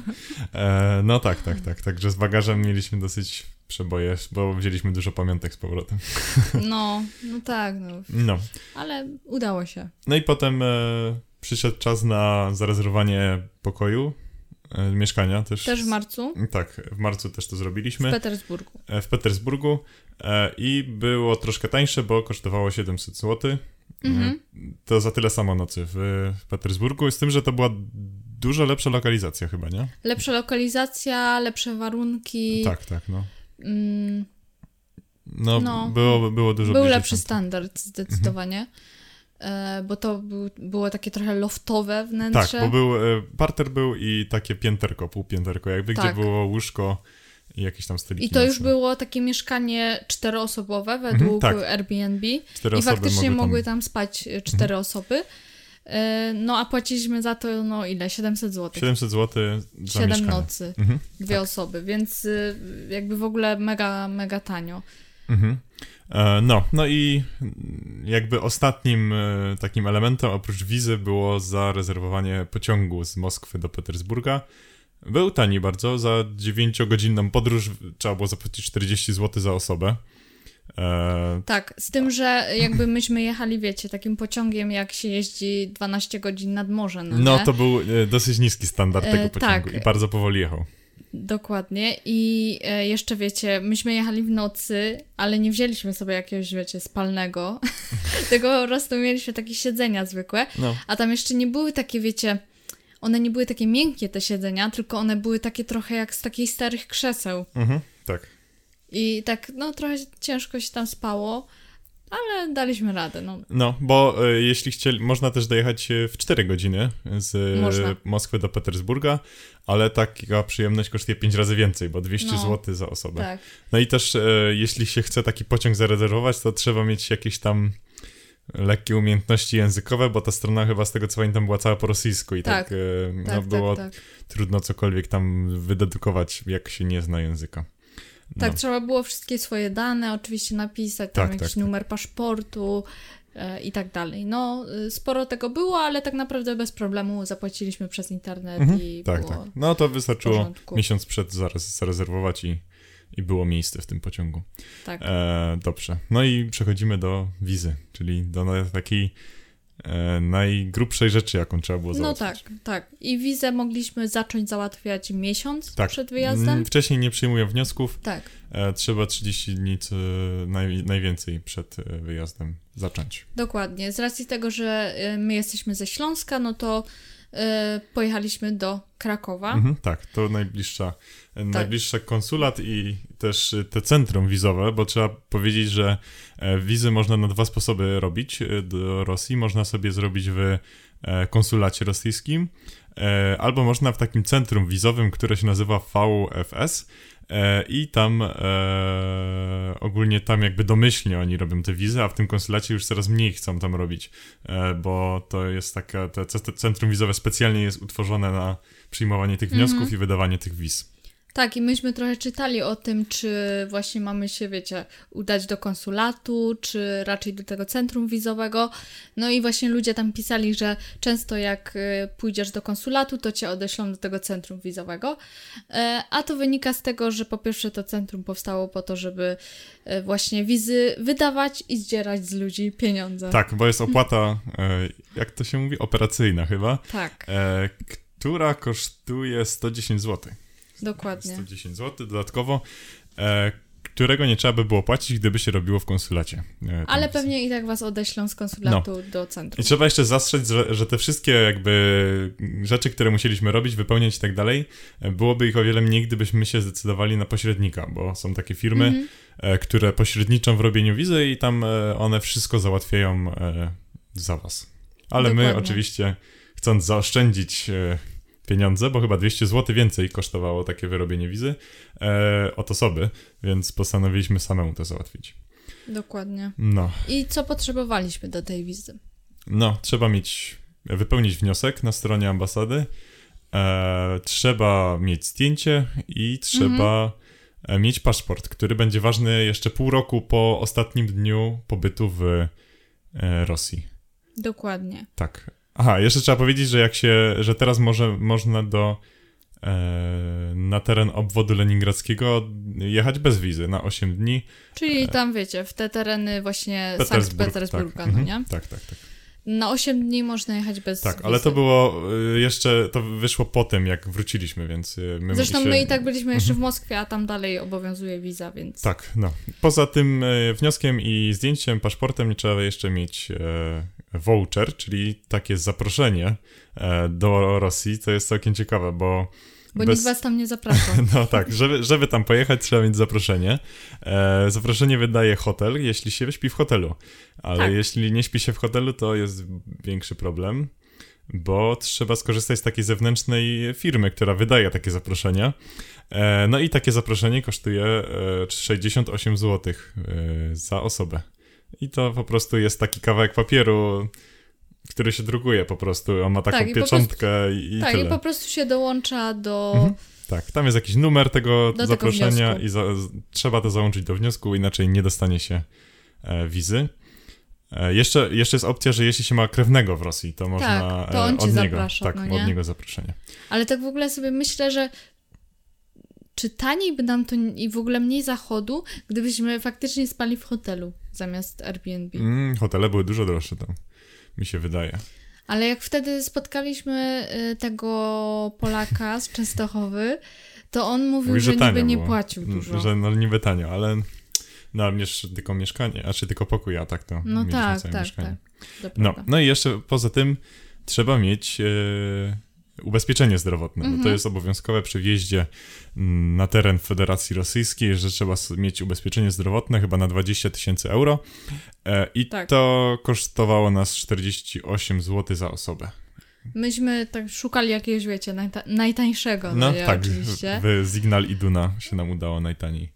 [0.54, 1.80] e, no tak, tak, tak.
[1.80, 5.98] Także z bagażem mieliśmy dosyć przeboje, bo wzięliśmy dużo pamiątek z powrotem.
[6.54, 8.02] No, no tak, no.
[8.10, 8.38] No.
[8.74, 9.88] Ale udało się.
[10.06, 10.66] No i potem e,
[11.40, 14.12] przyszedł czas na zarezerwowanie pokoju,
[14.70, 15.64] e, mieszkania też.
[15.64, 18.10] Też w marcu Tak, w marcu też to w zrobiliśmy.
[18.10, 18.80] Petersburgu.
[18.86, 19.78] e, w Petersburgu
[20.20, 23.56] e, i było troszkę tańsze, bo kosztowało 700 zł.
[24.04, 24.40] Mhm.
[24.84, 25.94] To za tyle samo nocy w,
[26.38, 27.70] w Petersburgu, z tym, że to była
[28.40, 29.88] dużo lepsza lokalizacja chyba, nie?
[30.04, 32.64] Lepsza lokalizacja, lepsze warunki.
[32.64, 33.24] Tak, tak, no.
[33.64, 34.24] Mm,
[35.26, 35.90] No, No.
[35.90, 38.60] Było, było dużo był lepszy standard zdecydowanie.
[38.60, 38.66] E,
[39.84, 42.60] bo to był, było takie trochę loftowe Tak, wnętrze.
[42.60, 46.14] bo był, e, parter był i takie pięterko, półpięterko jakby, gdzie Tak.
[46.14, 47.02] było łóżko
[47.56, 48.64] i jakieś tam stoliki I to już nocne.
[48.70, 51.56] było takie mieszkanie czteroosobowe według tak.
[51.56, 52.26] Airbnb.
[52.54, 55.22] Cztery I osoby faktycznie mogły tam- mogły tam spać e, cztery osoby.
[55.86, 58.10] E, No a płaciliśmy za to, no ile?
[58.10, 58.70] 700 zł.
[58.80, 59.42] 700 zł
[59.84, 60.30] za 7 mieszkanie.
[60.30, 62.26] nocy, Mhm, dwie osoby, więc
[62.88, 64.82] jakby w ogóle mega, mega tanio.
[65.28, 65.56] Mhm.
[66.10, 67.22] E, No, no i
[68.04, 74.40] jakby ostatnim e, takim elementem oprócz wizy było zarezerwowanie pociągu z Moskwy do Petersburga.
[75.06, 79.96] Był tani bardzo, za 9-godzinną podróż trzeba było zapłacić 40 zł za osobę.
[80.78, 86.20] E, Tak, z tym, że jakby myśmy jechali, wiecie, takim pociągiem, jak się jeździ 12
[86.20, 89.80] godzin nad morze, no, no to był e, dosyć niski standard tego pociągu tak.
[89.80, 90.64] i bardzo powoli jechał.
[91.14, 91.96] Dokładnie.
[92.04, 97.60] I e, jeszcze wiecie, myśmy jechali w nocy, ale nie wzięliśmy sobie jakiegoś, wiecie, spalnego.
[98.30, 100.46] Tylko po prostu mieliśmy takie siedzenia zwykłe.
[100.58, 100.76] No.
[100.86, 102.38] A tam jeszcze nie były takie, wiecie,
[103.00, 106.50] one nie były takie miękkie te siedzenia, tylko one były takie trochę jak z takich
[106.50, 107.44] starych krzeseł.
[107.54, 108.26] Mhm, tak.
[108.92, 111.46] I tak, no trochę ciężko się tam spało,
[112.10, 113.38] ale daliśmy radę, no.
[113.50, 116.88] No, bo e, jeśli chcieli, można też dojechać e, w 4 godziny
[117.18, 117.96] z Można.
[118.04, 119.18] Moskwy do Petersburga,
[119.66, 123.20] ale taka przyjemność kosztuje 5 razy więcej, bo 200 No, zł za osobę.
[123.22, 123.40] Tak.
[123.72, 124.20] No i też e,
[124.54, 127.72] jeśli się chce taki pociąg zarezerwować, to trzeba mieć jakieś tam
[128.54, 132.36] lekkie umiejętności językowe, bo ta strona chyba z tego co pamiętam była cała po rosyjsku
[132.36, 134.02] i tak, Tak, e, no, Tak, było tak, tak.
[134.28, 137.64] trudno cokolwiek tam wydedukować, jak się nie zna języka.
[138.36, 138.40] No.
[138.40, 141.64] Tak, trzeba było wszystkie swoje dane oczywiście napisać, tam Tak, jakiś tak, tak.
[141.64, 142.84] numer paszportu
[143.34, 144.24] e, i tak dalej.
[144.26, 149.02] No, y, sporo tego było, ale tak naprawdę bez problemu zapłaciliśmy przez internet Mhm, i
[149.04, 149.48] tak, było tak.
[149.56, 152.60] No to wystarczyło miesiąc przed zarez- zarezerwować i,
[153.16, 154.42] i było miejsce w tym pociągu.
[154.84, 155.00] Tak.
[155.04, 155.96] E, dobrze.
[156.10, 159.14] No i przechodzimy do wizy, czyli do takiej
[160.20, 162.42] najgrubszej rzeczy, jaką trzeba było No załatwić.
[162.42, 162.86] tak, tak.
[163.00, 165.90] I wizę mogliśmy zacząć załatwiać miesiąc Tak.
[165.90, 166.48] przed wyjazdem.
[166.48, 167.98] Mm, Wcześniej nie przyjmuję wniosków.
[168.02, 169.96] Tak, E, trzeba 30 dni co,
[170.46, 173.26] naj, najwięcej przed e, wyjazdem zacząć.
[173.36, 173.92] dokładnie.
[173.92, 176.84] Z racji tego, że my jesteśmy ze Śląska, no to
[177.94, 179.52] pojechaliśmy do Krakowa.
[179.54, 180.94] Mhm, tak, to najbliższa,
[181.34, 185.98] e, najbliższa konsulat i też e, te centrum wizowe, bo trzeba powiedzieć, że
[186.38, 189.36] e, wizy można na dwa sposoby robić e, do Rosji.
[189.36, 190.58] Można sobie zrobić w
[191.02, 192.48] e, konsulacie rosyjskim,
[192.96, 196.88] e, albo można w takim centrum wizowym, które się nazywa VFS.
[197.30, 202.26] E, I tam e, ogólnie tam jakby domyślnie oni robią te wizy, a w tym
[202.26, 204.10] konsulacie już coraz mniej chcą tam robić,
[204.44, 208.56] e, bo to jest taka, te, te centrum wizowe specjalnie jest utworzone na
[208.90, 209.94] przyjmowanie tych wniosków Mhm.
[209.94, 210.97] i wydawanie tych wiz.
[211.32, 213.30] Tak, i myśmy trochę czytali o tym, czy
[213.70, 218.70] właśnie mamy się, wiecie, udać do konsulatu, czy raczej do tego centrum wizowego.
[219.16, 223.50] No i właśnie ludzie tam pisali, że często jak y, pójdziesz do konsulatu, to cię
[223.50, 225.16] odeślą do tego centrum wizowego.
[225.70, 229.36] E, A to wynika z tego, że po pierwsze to centrum powstało po to, żeby
[229.84, 233.30] e, właśnie wizy wydawać i zdzierać z ludzi pieniądze.
[233.30, 237.26] Tak, bo jest opłata, e, jak to się mówi, operacyjna chyba, Tak,
[238.18, 240.32] która kosztuje 110 zł.
[240.82, 241.34] Dokładnie.
[241.34, 242.60] 110 zł dodatkowo,
[243.18, 246.42] e, którego nie trzeba by było płacić, gdyby się robiło w konsulacie.
[246.68, 249.62] E, Ale pewnie i tak was odeślą z konsulatu do centrum.
[249.62, 254.20] I trzeba jeszcze zastrzec, że, że te wszystkie jakby rzeczy, które musieliśmy robić, wypełniać i
[254.20, 254.64] tak dalej,
[255.00, 258.84] e, byłoby ich o wiele mniej, gdybyśmy się zdecydowali na pośrednika, bo są takie firmy,
[258.86, 259.08] Mhm.
[259.38, 263.70] e, które pośredniczą w robieniu wizy i tam e, one wszystko załatwiają e,
[264.14, 264.66] za was.
[265.10, 265.58] Ale my Dokładnie.
[265.64, 266.16] oczywiście,
[266.56, 267.70] chcąc zaoszczędzić
[268.48, 271.54] pieniądze, bo chyba 200 zł więcej kosztowało takie wyrobienie wizy
[272.00, 273.10] e, od osoby,
[273.42, 275.34] więc postanowiliśmy samemu to załatwić.
[275.88, 276.52] Dokładnie.
[276.58, 278.98] No, I co potrzebowaliśmy do tej wizy?
[279.46, 282.86] No, trzeba mieć, wypełnić wniosek na stronie ambasady,
[283.54, 287.12] e, trzeba mieć zdjęcie i trzeba
[287.62, 292.48] e, mieć paszport, który będzie ważny jeszcze pół roku po ostatnim dniu pobytu w e,
[293.44, 293.86] Rosji.
[294.36, 295.06] Dokładnie.
[295.14, 295.57] Tak.
[295.78, 298.96] Aha, jeszcze trzeba powiedzieć, że jak się, że teraz może, można do
[299.62, 304.46] e, na teren obwodu leningradzkiego jechać bez wizy na 8 dni.
[304.74, 308.12] Czyli tam, wiecie, w te tereny właśnie Sankt Petersburg, Petersburga, tak.
[308.12, 308.26] no Mhm.
[308.26, 308.44] nie?
[308.48, 308.98] Tak, tak, tak.
[309.48, 312.02] Na 8 dni można jechać bez Tak, ale to było
[312.34, 315.68] y, jeszcze, to wyszło potem, jak wróciliśmy, więc y, my Zresztą się...
[315.68, 318.82] my i tak byliśmy jeszcze w Moskwie, a tam dalej obowiązuje wiza, więc...
[318.82, 319.32] Tak, no.
[319.60, 323.28] Poza tym y, wnioskiem i zdjęciem, paszportem nie trzeba jeszcze mieć
[324.14, 326.36] voucher, czyli takie zaproszenie
[327.08, 327.98] do Rosji.
[327.98, 329.30] To jest całkiem ciekawe, bo
[329.74, 330.92] Bo bez- nikt was tam nie zaprasza.
[331.14, 333.58] No tak, żeby, żeby tam pojechać, trzeba mieć zaproszenie.
[334.02, 336.94] E, zaproszenie wydaje hotel, jeśli się śpi w hotelu.
[337.42, 337.72] Ale Tak.
[337.72, 339.44] jeśli nie śpi się w hotelu, to jest
[339.84, 340.68] większy problem,
[341.34, 345.52] bo trzeba skorzystać z takiej zewnętrznej firmy, która wydaje takie zaproszenia.
[346.10, 348.04] E, no i takie zaproszenie kosztuje e,
[348.50, 350.04] 68 zł e,
[350.52, 351.20] za osobę.
[351.80, 354.08] I to po prostu jest taki kawałek papieru,
[354.90, 356.24] który się drukuje po prostu.
[356.24, 358.04] On ma taką Tak, pieczątkę i, i tak, tyle.
[358.04, 359.72] i po prostu się dołącza do...
[359.74, 359.94] Mhm.
[360.28, 362.64] Tak, tam jest jakiś numer tego tego zaproszenia wniosku.
[362.64, 362.82] i za,
[363.30, 365.62] trzeba to załączyć do wniosku, inaczej nie dostanie się
[366.22, 366.88] e, wizy.
[367.72, 371.12] E, jeszcze, jeszcze jest opcja, że jeśli się ma krewnego w Rosji, to można Tak,
[371.12, 373.14] to on e, od niego, zaprasza, tak, no od niego zaproszenie.
[373.50, 374.90] Ale tak w ogóle sobie myślę, że
[376.34, 380.92] czy taniej by nam to i w ogóle mniej zachodu, gdybyśmy faktycznie spali w hotelu
[381.12, 382.18] zamiast Airbnb.
[382.18, 383.74] Mm, hotele były dużo droższe tam,
[384.38, 384.98] mi się wydaje.
[385.46, 390.18] Ale jak wtedy spotkaliśmy y, tego Polaka z Częstochowy,
[390.70, 392.06] to on mówił, Mówi, że, że tanio niby nie było.
[392.06, 392.78] płacił dużo.
[392.80, 393.96] Że no niby tanio, ale
[394.74, 398.02] no miesz, tylko mieszkanie, a czy tylko pokój, a tak to No tak, całe tak,
[398.02, 398.36] mieszkanie.
[398.82, 398.92] tak.
[398.96, 400.36] No, no i jeszcze poza tym
[400.86, 401.64] trzeba mieć e,
[402.82, 403.84] ubezpieczenie zdrowotne.
[403.84, 403.98] Mhm.
[403.98, 405.46] No to jest obowiązkowe przy wjeździe
[405.96, 411.22] mm, na teren Federacji Rosyjskiej, że trzeba mieć ubezpieczenie zdrowotne chyba na 20 tysięcy euro
[411.86, 412.48] e, i Tak.
[412.48, 415.90] to kosztowało nas 48 zł za osobę.
[416.54, 419.54] Myśmy tak szukali jakiegoś, wiecie, najta najtańszego.
[419.54, 420.60] No nie, tak, oczywiście.
[420.62, 422.92] w, w Signal Iduna się nam udało najtaniej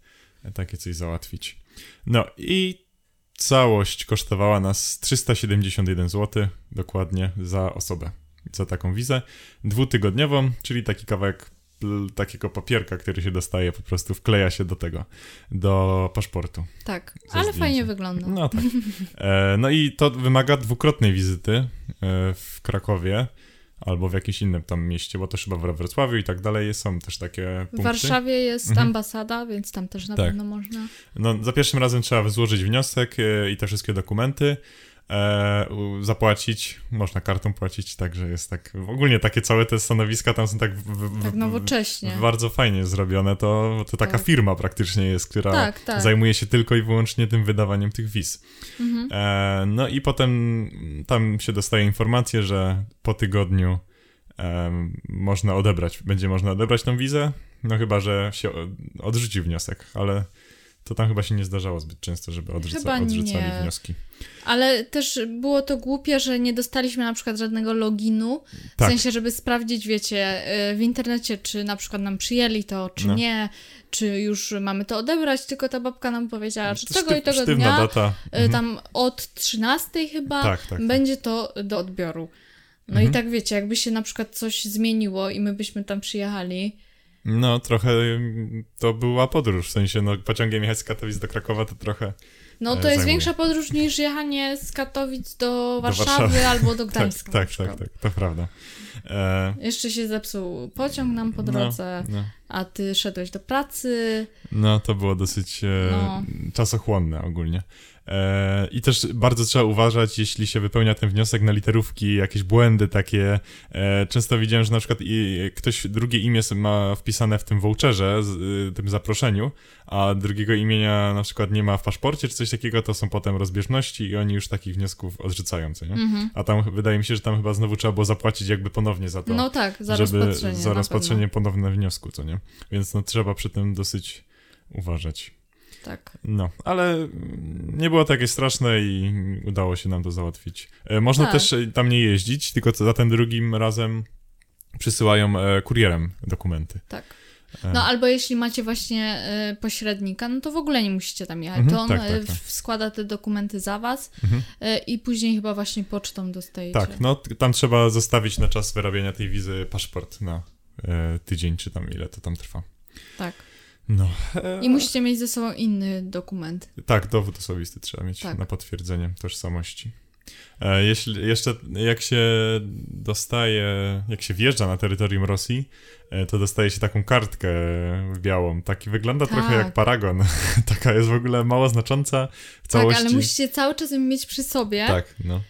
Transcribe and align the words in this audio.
takie 0.55 0.77
coś 0.77 0.97
załatwić. 0.97 1.63
No 2.07 2.25
i 2.37 2.87
całość 3.39 4.05
kosztowała 4.05 4.61
nas 4.61 5.01
371 5.01 6.09
zł 6.09 6.47
dokładnie 6.73 7.31
za 7.43 7.75
osobę, 7.75 8.11
za 8.53 8.67
taką 8.67 8.95
wizę 8.95 9.23
dwutygodniową, 9.65 10.51
czyli 10.63 10.83
taki 10.83 11.07
kawałek 11.07 11.51
takiego 12.15 12.51
papierka, 12.51 12.97
który 12.97 13.23
się 13.23 13.31
dostaje, 13.31 13.73
po 13.73 13.83
prostu 13.83 14.15
wkleja 14.15 14.51
się 14.51 14.65
do 14.65 14.77
tego, 14.77 15.05
do 15.51 16.11
paszportu. 16.15 16.65
Tak, 16.85 17.19
ale 17.31 17.53
fajnie 17.53 17.85
wygląda. 17.85 18.27
No 18.27 18.49
tak. 18.49 18.61
E, 19.19 19.57
no 19.59 19.71
i 19.71 19.93
to 19.93 20.11
wymaga 20.11 20.57
dwukrotnej 20.57 21.13
wizyty 21.13 21.53
e, 21.53 21.67
w 22.35 22.59
Krakowie 22.63 23.27
albo 23.81 24.09
w 24.09 24.13
jakimś 24.13 24.43
innym 24.43 24.63
tam 24.63 24.83
mieście, 24.83 25.19
bo 25.19 25.27
to 25.29 25.37
chyba 25.45 25.57
we 25.57 25.73
Wrocławiu 25.73 26.17
i 26.17 26.25
tak 26.25 26.41
dalej 26.41 26.75
są 26.75 26.99
też 26.99 27.19
takie 27.19 27.43
W 27.67 27.69
punkty. 27.69 27.85
Warszawie 27.85 28.33
jest 28.33 28.69
Mhm. 28.69 28.87
ambasada, 28.87 29.47
więc 29.47 29.73
tam 29.73 29.89
też 29.89 30.09
na 30.09 30.17
Tak. 30.17 30.27
pewno 30.27 30.45
można. 30.45 30.87
No, 31.17 31.45
za 31.45 31.53
pierwszym 31.53 31.81
razem 31.81 32.03
trzeba 32.03 32.29
złożyć 32.29 32.65
wniosek 32.65 33.17
e, 33.19 33.51
i 33.51 33.57
te 33.57 33.67
wszystkie 33.67 33.93
dokumenty, 33.93 34.57
e, 35.13 35.67
zapłacić, 36.01 36.81
można 36.91 37.21
kartą 37.21 37.53
płacić, 37.53 37.97
także 37.97 38.29
jest 38.29 38.51
tak, 38.51 38.73
ogólnie 38.89 39.19
takie 39.19 39.41
całe 39.43 39.67
te 39.67 39.79
stanowiska 39.79 40.35
tam 40.35 40.49
są 40.49 40.59
tak, 40.59 40.75
w, 40.77 41.23
Tak 41.23 41.35
nowocześnie. 41.35 42.13
bardzo 42.21 42.49
fajnie 42.49 42.87
zrobione, 42.87 43.37
to, 43.37 43.85
to 43.91 43.97
taka 43.97 44.13
Tak. 44.13 44.27
firma 44.27 44.55
praktycznie 44.55 45.05
jest, 45.05 45.29
która 45.29 45.53
Tak, 45.53 45.81
tak. 45.81 46.03
zajmuje 46.03 46.35
się 46.35 46.47
tylko 46.47 46.75
i 46.77 46.83
wyłącznie 46.83 47.27
tym 47.27 47.45
wydawaniem 47.45 47.93
tych 47.93 48.09
wiz. 48.09 48.43
Mhm. 48.81 49.09
E, 49.13 49.67
no 49.67 49.89
i 49.89 50.01
potem 50.01 50.71
tam 51.07 51.41
się 51.41 51.53
dostaje 51.53 51.85
informację, 51.85 52.43
że 52.43 52.85
po 53.03 53.15
tygodniu 53.15 53.79
em, 54.37 55.01
można 55.09 55.55
odebrać, 55.55 56.03
będzie 56.03 56.29
można 56.29 56.51
odebrać 56.51 56.83
tą 56.83 56.97
wizę, 56.97 57.33
no 57.65 57.79
chyba, 57.79 58.01
że 58.01 58.31
się 58.35 58.51
odrzuci 58.99 59.41
wniosek, 59.41 59.87
ale 59.95 60.25
to 60.85 60.95
tam 60.95 61.09
chyba 61.09 61.23
się 61.23 61.35
nie 61.35 61.45
zdarzało 61.45 61.81
zbyt 61.81 62.01
często, 62.01 62.33
żeby 62.33 62.53
odrzuca, 62.53 62.79
Chyba 62.79 62.97
odrzucali 63.01 63.45
nie. 63.45 63.61
wnioski. 63.63 63.95
Ale 64.45 64.85
też 64.85 65.21
było 65.29 65.63
to 65.63 65.77
głupie, 65.77 66.21
że 66.21 66.39
nie 66.39 66.53
dostaliśmy 66.53 67.05
na 67.05 67.13
przykład 67.15 67.37
żadnego 67.39 67.73
loginu, 67.73 68.43
w 68.73 68.77
Tak. 68.77 68.89
sensie, 68.89 69.11
żeby 69.11 69.31
sprawdzić, 69.31 69.87
wiecie, 69.87 70.43
y, 70.71 70.77
w 70.77 70.81
internecie, 70.81 71.39
czy 71.39 71.65
na 71.65 71.77
przykład 71.77 72.03
nam 72.03 72.19
przyjęli 72.19 72.65
to, 72.65 72.91
czy 72.91 73.07
No. 73.07 73.15
nie, 73.15 73.49
czy 73.91 74.07
już 74.07 74.55
mamy 74.61 74.85
to 74.85 74.97
odebrać, 74.99 75.47
tylko 75.47 75.69
ta 75.69 75.81
babka 75.81 76.11
nam 76.11 76.29
powiedziała, 76.29 76.75
że 76.75 76.87
tego 76.87 77.11
sztyw- 77.11 77.19
i 77.19 77.23
tego 77.23 77.47
dnia, 77.57 77.77
data. 77.77 78.13
y, 78.27 78.31
Mhm. 78.37 78.53
tam 78.53 78.81
od 78.93 79.35
13 79.35 80.09
chyba, 80.09 80.43
Tak, 80.43 80.61
tak, 80.61 80.69
tak. 80.71 80.87
będzie 80.87 81.17
to 81.17 81.55
do 81.65 81.79
odbioru. 81.79 82.29
No 82.89 82.93
Mhm. 82.95 83.11
i 83.11 83.15
tak 83.15 83.31
wiecie, 83.31 83.55
jakby 83.55 83.77
się 83.77 83.91
na 83.91 84.03
przykład 84.03 84.35
coś 84.37 84.65
zmieniło 84.65 85.31
i 85.31 85.41
my 85.41 85.53
byśmy 85.55 85.85
tam 85.85 86.01
przyjechali, 86.01 86.77
No 87.25 87.59
trochę 87.61 87.91
to 88.79 88.95
była 88.95 89.29
podróż, 89.29 89.69
w 89.69 89.73
sensie 89.73 90.03
no 90.03 90.17
pociągiem 90.25 90.63
jechać 90.63 90.79
z 90.79 90.85
Katowic 90.85 91.19
do 91.19 91.29
Krakowa 91.29 91.65
to 91.65 91.75
trochę 91.75 92.13
no 92.61 92.73
E, 92.73 92.77
to 92.77 92.81
jest 92.89 92.89
zajmuje. 92.89 93.07
większa 93.07 93.35
podróż 93.35 93.73
niż 93.73 93.99
jechanie 93.99 94.57
z 94.57 94.73
Katowic 94.73 95.37
do 95.37 95.81
Warszawy, 95.83 96.07
Warszawy. 96.11 96.47
albo 96.47 96.75
do 96.75 96.85
tak, 96.87 96.95
Gdańska. 96.95 97.33
tak, 97.33 97.49
przykład. 97.49 97.79
tak, 97.79 97.89
tak, 97.89 97.99
to 98.01 98.11
prawda. 98.11 98.49
E, 99.11 99.55
Jeszcze 99.61 99.91
się 99.91 100.09
zepsuł 100.09 100.69
pociąg 100.69 101.15
nam 101.15 101.33
po 101.33 101.43
drodze, 101.43 102.05
no, 102.09 102.17
no. 102.17 102.25
a 102.49 102.65
ty 102.65 102.95
szedłeś 102.95 103.31
do 103.31 103.41
pracy. 103.41 104.27
No, 104.53 104.81
to 104.81 104.95
było 104.95 105.15
dosyć 105.15 105.65
e, 105.65 105.69
No. 105.93 106.23
czasochłonne 106.55 107.23
ogólnie. 107.23 107.63
E, 108.07 108.69
I 108.71 108.81
też 108.81 109.07
bardzo 109.15 109.45
trzeba 109.45 109.65
uważać, 109.65 110.19
jeśli 110.19 110.47
się 110.47 110.61
wypełnia 110.61 110.95
ten 110.95 111.09
wniosek 111.09 111.43
na 111.43 111.53
literówki, 111.53 112.15
jakieś 112.15 112.43
błędy 112.43 112.89
takie. 112.89 113.41
E, 113.71 114.07
często 114.07 114.39
widziałem, 114.39 114.65
że 114.65 114.73
na 114.73 114.79
przykład 114.79 114.99
ktoś 115.55 115.87
drugie 115.87 116.19
imię 116.19 116.41
ma 116.55 116.95
wpisane 116.95 117.39
w 117.39 117.45
tym 117.45 117.61
voucherze, 117.61 118.21
y, 118.69 118.73
tym 118.73 118.89
zaproszeniu, 118.89 119.51
a 119.87 120.15
drugiego 120.15 120.55
imienia 120.55 121.15
na 121.15 121.23
przykład 121.23 121.51
nie 121.51 121.63
ma 121.63 121.77
w 121.77 121.83
paszporcie 121.83 122.29
czy 122.29 122.35
coś 122.35 122.51
takiego, 122.51 122.83
to 122.83 122.95
są 122.95 123.09
potem 123.09 123.37
rozbieżności 123.37 124.05
i 124.05 124.17
oni 124.17 124.35
już 124.35 124.49
takich 124.49 124.75
wniosków 124.75 125.21
odrzucają, 125.21 125.75
co 125.75 125.87
nie? 125.87 125.93
Mhm. 125.93 126.31
A 126.35 126.45
tam 126.45 126.63
wydaje 126.75 126.99
mi 126.99 127.05
się, 127.05 127.17
że 127.17 127.21
tam 127.21 127.37
chyba 127.37 127.55
znowu 127.55 127.77
trzeba 127.77 127.93
było 127.93 128.05
zapłacić 128.05 128.49
jakby 128.49 128.71
ponownie 128.71 129.09
za 129.09 129.23
to 129.23 129.35
No 129.35 129.51
tak, 129.51 129.77
za 129.81 129.97
żeby 129.97 130.19
rozpatrzenie. 130.19 130.55
za 130.57 130.73
rozpatrzenie 130.73 131.29
ponowne 131.29 131.71
wniosku, 131.71 132.11
co 132.13 132.23
nie? 132.23 132.39
Więc 132.73 132.95
no 132.95 133.03
trzeba 133.03 133.35
przy 133.35 133.51
tym 133.51 133.75
dosyć 133.75 134.25
uważać. 134.71 135.42
Tak. 135.85 136.19
No, 136.25 136.51
ale 136.65 137.09
nie 137.73 137.91
było 137.91 138.05
to 138.05 138.13
jakieś 138.13 138.31
straszne 138.31 138.81
i 138.81 139.13
udało 139.45 139.77
się 139.77 139.89
nam 139.89 140.03
to 140.03 140.11
załatwić. 140.11 140.69
E, 140.85 141.01
Można 141.01 141.25
Tak. 141.25 141.33
też 141.33 141.53
e, 141.53 141.67
tam 141.67 141.89
nie 141.89 142.01
jeździć, 142.01 142.53
tylko 142.53 142.71
za 142.73 142.93
tym 142.93 143.09
drugim 143.09 143.55
razem 143.55 144.05
przysyłają 144.79 145.39
e, 145.39 145.63
kurierem 145.63 146.11
dokumenty. 146.27 146.81
Tak. 146.89 147.05
No 147.75 147.85
albo 147.85 148.07
jeśli 148.07 148.37
macie 148.37 148.63
właśnie 148.63 149.23
y, 149.53 149.57
pośrednika, 149.57 150.29
no 150.29 150.41
to 150.41 150.53
w 150.53 150.57
ogóle 150.57 150.83
nie 150.83 150.91
musicie 150.91 151.27
tam 151.27 151.43
jechać. 151.43 151.59
Mhm, 151.59 151.77
to 151.77 151.83
on 151.83 151.89
tak, 151.89 152.11
tak, 152.11 152.25
tak. 152.25 152.37
składa 152.37 152.91
te 152.91 153.05
dokumenty 153.05 153.61
za 153.61 153.79
was 153.79 154.11
Mhm. 154.25 154.43
y, 154.63 154.79
i 154.79 154.99
później 154.99 155.35
chyba 155.35 155.55
właśnie 155.55 155.85
pocztą 155.85 156.33
dostajecie. 156.33 156.81
Tak, 156.81 157.01
no 157.01 157.17
tam 157.39 157.53
trzeba 157.53 157.91
zostawić 157.91 158.39
na 158.39 158.49
czas 158.49 158.73
wyrabiania 158.73 159.13
tej 159.13 159.29
wizy 159.29 159.67
paszport 159.71 160.21
na 160.21 160.43
tydzień, 161.25 161.57
czy 161.57 161.71
tam 161.71 161.91
ile 161.91 162.09
to 162.09 162.21
tam 162.21 162.37
trwa. 162.37 162.63
Tak. 163.19 163.35
No. 163.89 164.09
E, 164.35 164.61
I 164.63 164.69
musicie 164.71 165.01
mieć 165.01 165.19
ze 165.19 165.29
sobą 165.29 165.53
inny 165.53 166.03
dokument. 166.03 166.69
Tak, 166.87 167.07
dowód 167.07 167.39
osobisty 167.39 167.81
trzeba 167.81 168.05
mieć 168.05 168.21
Tak. 168.21 168.39
na 168.39 168.47
potwierdzenie 168.47 169.11
tożsamości. 169.21 169.91
E, 170.61 170.85
Jeśli 170.85 171.29
jeszcze 171.29 171.55
jak 171.73 172.01
się 172.01 172.21
dostaje, 172.89 173.65
jak 174.09 174.23
się 174.23 174.35
wjeżdża 174.35 174.67
na 174.67 174.77
terytorium 174.77 175.25
Rosji, 175.25 175.69
e, 176.11 176.27
to 176.27 176.39
dostaje 176.39 176.71
się 176.71 176.81
taką 176.81 177.05
kartkę 177.05 177.49
białą. 178.19 178.63
Taki 178.63 178.91
wygląda 178.91 179.27
trochę 179.27 179.49
Tak. 179.49 179.65
jak 179.65 179.75
paragon. 179.75 180.25
Taka 180.75 180.93
jest 180.93 181.09
w 181.09 181.13
ogóle 181.13 181.45
mało 181.45 181.69
znacząca 181.69 182.29
w 182.63 182.69
całości. 182.69 183.03
Tak, 183.03 183.07
ale 183.07 183.17
musicie 183.17 183.49
cały 183.49 183.75
czas 183.75 183.91
mieć 183.93 184.27
przy 184.27 184.43
sobie. 184.43 184.87
Tak, 184.87 185.15
no. 185.25 185.41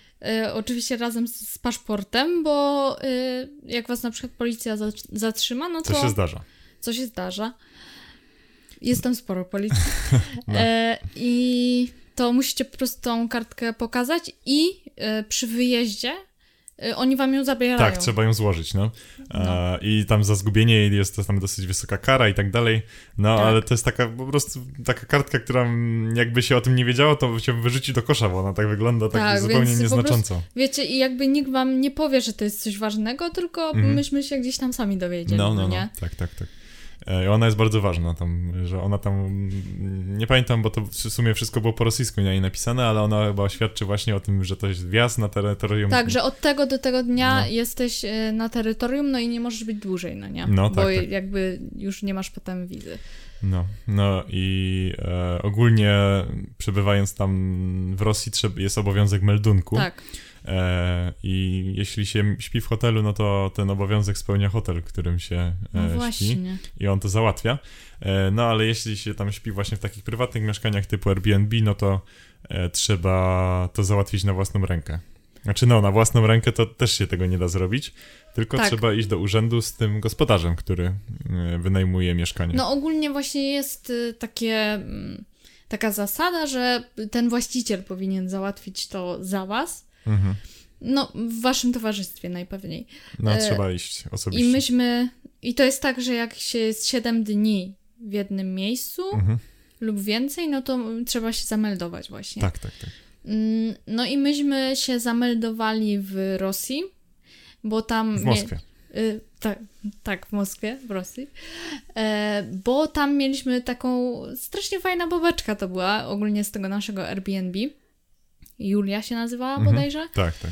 Y, 0.47 0.53
oczywiście 0.53 0.97
razem 0.97 1.29
z, 1.29 1.49
z 1.49 1.59
paszportem, 1.59 2.43
bo 2.43 2.97
y, 3.05 3.49
jak 3.67 3.89
was 3.89 4.03
na 4.03 4.11
przykład 4.11 4.33
policja 4.33 4.77
za, 4.77 4.87
zatrzyma, 5.13 5.69
no 5.69 5.83
Co 5.83 5.93
to 5.93 6.03
się 6.03 6.09
zdarza. 6.11 6.45
co 6.81 6.93
się 6.93 7.07
zdarza. 7.07 7.55
Jest 8.83 9.03
tam 9.03 9.15
sporo 9.15 9.45
policji. 9.45 9.83
No. 10.49 10.59
e, 10.59 10.99
I 11.17 11.93
to 12.15 12.33
musicie 12.33 12.65
po 12.65 12.77
prostu 12.79 13.01
tą 13.03 13.29
kartkę 13.29 13.73
pokazać 13.73 14.31
i 14.47 14.71
e, 14.97 15.23
przy 15.23 15.47
wyjeździe 15.47 16.13
e, 16.83 16.97
oni 16.97 17.17
wam 17.17 17.35
ją 17.35 17.45
zabierają. 17.45 17.79
Tak, 17.79 17.99
trzeba 17.99 18.25
ją 18.25 18.33
złożyć, 18.35 18.75
no. 18.75 18.91
E, 19.35 19.79
I 19.83 20.05
tam 20.09 20.25
za 20.25 20.35
zgubienie 20.35 20.77
jest 20.89 21.27
tam 21.27 21.39
dosyć 21.41 21.67
wysoka 21.67 21.99
kara 21.99 22.29
i 22.29 22.35
tak 22.35 22.51
dalej. 22.51 22.83
No, 23.19 23.37
Tak. 23.37 23.47
ale 23.47 23.63
to 23.63 23.75
jest 23.75 23.85
taka 23.85 24.09
po 24.09 24.27
prostu 24.27 24.61
taka 24.85 25.07
kartka, 25.07 25.39
która 25.39 25.67
jakby 26.15 26.43
się 26.43 26.57
o 26.57 26.61
tym 26.61 26.75
nie 26.77 26.85
wiedziało, 26.85 27.17
to 27.17 27.39
się 27.39 27.63
wyrzuci 27.63 27.93
do 27.93 28.03
kosza, 28.03 28.29
bo 28.29 28.41
ona 28.41 28.53
tak 28.53 28.69
wygląda 28.69 29.09
tak, 29.09 29.23
Tak, 29.23 29.41
zupełnie 29.41 29.77
nieznacząco. 29.77 30.43
Wiecie, 30.57 30.85
i 30.85 30.99
jakby 30.99 31.27
nikt 31.29 31.51
wam 31.51 31.81
nie 31.81 31.91
powie, 31.91 32.21
że 32.21 32.33
to 32.33 32.45
jest 32.45 32.63
coś 32.63 32.79
ważnego, 32.79 33.31
tylko 33.31 33.71
Mhm. 33.71 33.95
myśmy 33.95 34.23
się 34.23 34.39
gdzieś 34.39 34.57
tam 34.59 34.73
sami 34.73 34.97
dowiedzieli, 34.97 35.39
No, 35.39 35.49
no, 35.49 35.55
no, 35.55 35.63
no, 35.63 35.75
nie? 35.75 35.89
tak, 36.01 36.15
tak, 36.15 36.35
tak. 36.35 36.49
E, 37.07 37.25
I 37.25 37.29
ona 37.29 37.47
jest 37.47 37.59
bardzo 37.59 37.81
ważna 37.81 38.15
tam, 38.15 38.53
że 38.67 38.83
ona 38.83 38.99
tam, 38.99 39.13
mm, 39.15 40.19
nie 40.19 40.27
pamiętam, 40.27 40.63
bo 40.63 40.71
to 40.71 40.81
w 40.81 40.95
sumie 40.95 41.35
wszystko 41.35 41.61
było 41.61 41.73
po 41.73 41.85
rosyjsku 41.85 42.21
na 42.21 42.31
niej 42.31 42.41
napisane, 42.41 42.87
ale 42.87 43.03
ona 43.03 43.27
chyba 43.27 43.49
świadczy 43.49 43.85
właśnie 43.85 44.17
o 44.17 44.21
tym, 44.21 44.45
że 44.45 44.57
to 44.57 44.69
jest 44.69 44.89
wjazd 44.89 45.19
na 45.19 45.29
terytorium. 45.29 45.91
Tak, 45.91 46.11
że 46.11 46.23
od 46.23 46.41
tego 46.41 46.67
do 46.67 46.79
tego 46.79 47.03
dnia 47.03 47.41
No. 47.41 47.47
jesteś 47.47 48.05
e, 48.05 48.33
na 48.33 48.49
terytorium, 48.49 49.11
no 49.11 49.19
i 49.19 49.29
nie 49.29 49.41
możesz 49.41 49.65
być 49.65 49.77
dłużej, 49.77 50.17
no 50.17 50.29
nie? 50.29 50.47
No, 50.47 50.71
Bo 50.71 50.77
tak, 50.77 50.97
tak. 50.97 51.11
jakby 51.11 51.59
już 51.77 52.03
nie 52.03 52.15
masz 52.15 52.31
potem 52.31 52.67
wizy. 52.67 52.99
No, 53.43 53.67
no 53.89 54.25
i 54.29 54.93
e, 54.99 55.43
ogólnie 55.43 55.95
przebywając 56.59 57.15
tam 57.15 57.97
w 57.97 58.03
Rosji 58.03 58.33
jest 58.57 58.79
obowiązek 58.79 59.23
meldunku. 59.23 59.77
Tak, 59.77 60.03
I 61.23 61.65
jeśli 61.77 62.07
się 62.07 62.37
śpi 62.39 62.61
w 62.61 62.67
hotelu, 62.67 63.03
no 63.03 63.13
to 63.13 63.51
ten 63.55 63.71
obowiązek 63.71 64.19
spełnia 64.19 64.49
hotel, 64.49 64.83
którym 64.83 65.19
się 65.19 65.53
no 65.75 65.85
e, 65.85 65.89
śpi. 65.89 65.97
właśnie. 65.97 66.59
i 66.81 66.89
on 66.89 67.01
to 67.01 67.09
załatwia. 67.09 67.59
E, 68.01 68.31
No 68.31 68.45
ale 68.45 68.67
jeśli 68.67 68.97
się 68.97 69.15
tam 69.15 69.33
śpi 69.33 69.51
właśnie 69.53 69.77
w 69.77 69.81
takich 69.81 70.05
prywatnych 70.05 70.45
mieszkaniach 70.45 70.87
typu 70.87 71.09
Airbnb, 71.11 71.57
no 71.63 71.75
to 71.75 72.01
e, 72.49 72.71
trzeba 72.71 73.69
to 73.73 73.85
załatwić 73.85 74.25
na 74.25 74.33
własną 74.33 74.67
rękę. 74.67 74.99
Znaczy 75.43 75.67
no, 75.67 75.81
na 75.81 75.91
własną 75.91 76.27
rękę 76.27 76.53
to 76.53 76.67
też 76.67 76.93
się 76.99 77.07
tego 77.07 77.27
nie 77.27 77.39
da 77.39 77.49
zrobić, 77.49 77.95
tylko 78.35 78.57
Tak. 78.57 78.69
trzeba 78.69 78.95
iść 78.95 79.09
do 79.09 79.19
urzędu 79.19 79.63
z 79.63 79.73
tym 79.73 80.01
gospodarzem, 80.01 80.57
który 80.57 80.85
e, 80.85 81.59
wynajmuje 81.59 82.15
mieszkanie. 82.15 82.55
No 82.57 82.73
ogólnie 82.73 83.11
właśnie 83.11 83.53
jest 83.53 83.91
y, 83.91 84.15
takie, 84.19 84.57
mm, 84.57 85.25
taka 85.69 85.93
zasada, 85.93 86.47
że 86.47 86.83
ten 87.11 87.29
właściciel 87.29 87.83
powinien 87.83 88.29
załatwić 88.29 88.89
to 88.89 89.25
za 89.25 89.47
was. 89.47 89.92
Mhm. 90.07 90.35
No, 90.81 91.13
w 91.15 91.41
waszym 91.41 91.73
towarzystwie 91.73 92.29
najpewniej. 92.29 92.87
No, 93.19 93.33
E, 93.33 93.39
trzeba 93.39 93.73
iść 93.73 94.05
osobiście. 94.11 94.45
I 94.47 94.53
myśmy. 94.53 95.09
I 95.43 95.55
to 95.55 95.65
jest 95.65 95.83
tak, 95.83 96.03
że 96.03 96.15
jak 96.15 96.35
się 96.35 96.59
jest 96.59 96.87
7 96.87 97.25
dni 97.25 97.75
w 98.01 98.13
jednym 98.13 98.55
miejscu 98.55 99.03
Mhm. 99.15 99.39
lub 99.81 100.01
więcej, 100.01 100.49
no 100.49 100.63
to 100.63 100.79
trzeba 101.07 101.33
się 101.33 101.45
zameldować 101.47 102.09
właśnie. 102.09 102.43
Tak, 102.43 102.59
tak, 102.59 102.73
tak. 102.81 102.91
Mm, 103.25 103.75
No 103.87 104.05
i 104.05 104.19
myśmy 104.19 104.73
się 104.77 105.01
zameldowali 105.01 105.99
w 105.99 106.35
Rosji, 106.39 106.83
bo 107.65 107.83
tam. 107.83 108.19
W 108.19 108.25
Moskwie. 108.25 108.59
Y, 108.97 109.21
tak, 109.41 109.59
tak, 110.03 110.27
w 110.27 110.33
Moskwie, 110.33 110.79
w 110.87 110.91
Rosji. 110.91 111.27
E, 111.97 112.43
bo 112.65 112.87
tam 112.87 113.17
mieliśmy 113.17 113.61
taką 113.63 114.23
strasznie 114.37 114.81
fajna 114.81 115.07
babeczka 115.07 115.57
to 115.57 115.69
była, 115.69 116.07
ogólnie 116.07 116.45
z 116.45 116.51
tego 116.51 116.69
naszego 116.69 117.09
Airbnb. 117.09 117.59
Julia 118.69 119.03
się 119.03 119.15
nazywała 119.15 119.55
Mhm. 119.57 119.75
bodajże. 119.77 120.09
Tak, 120.15 120.35
tak. 120.39 120.51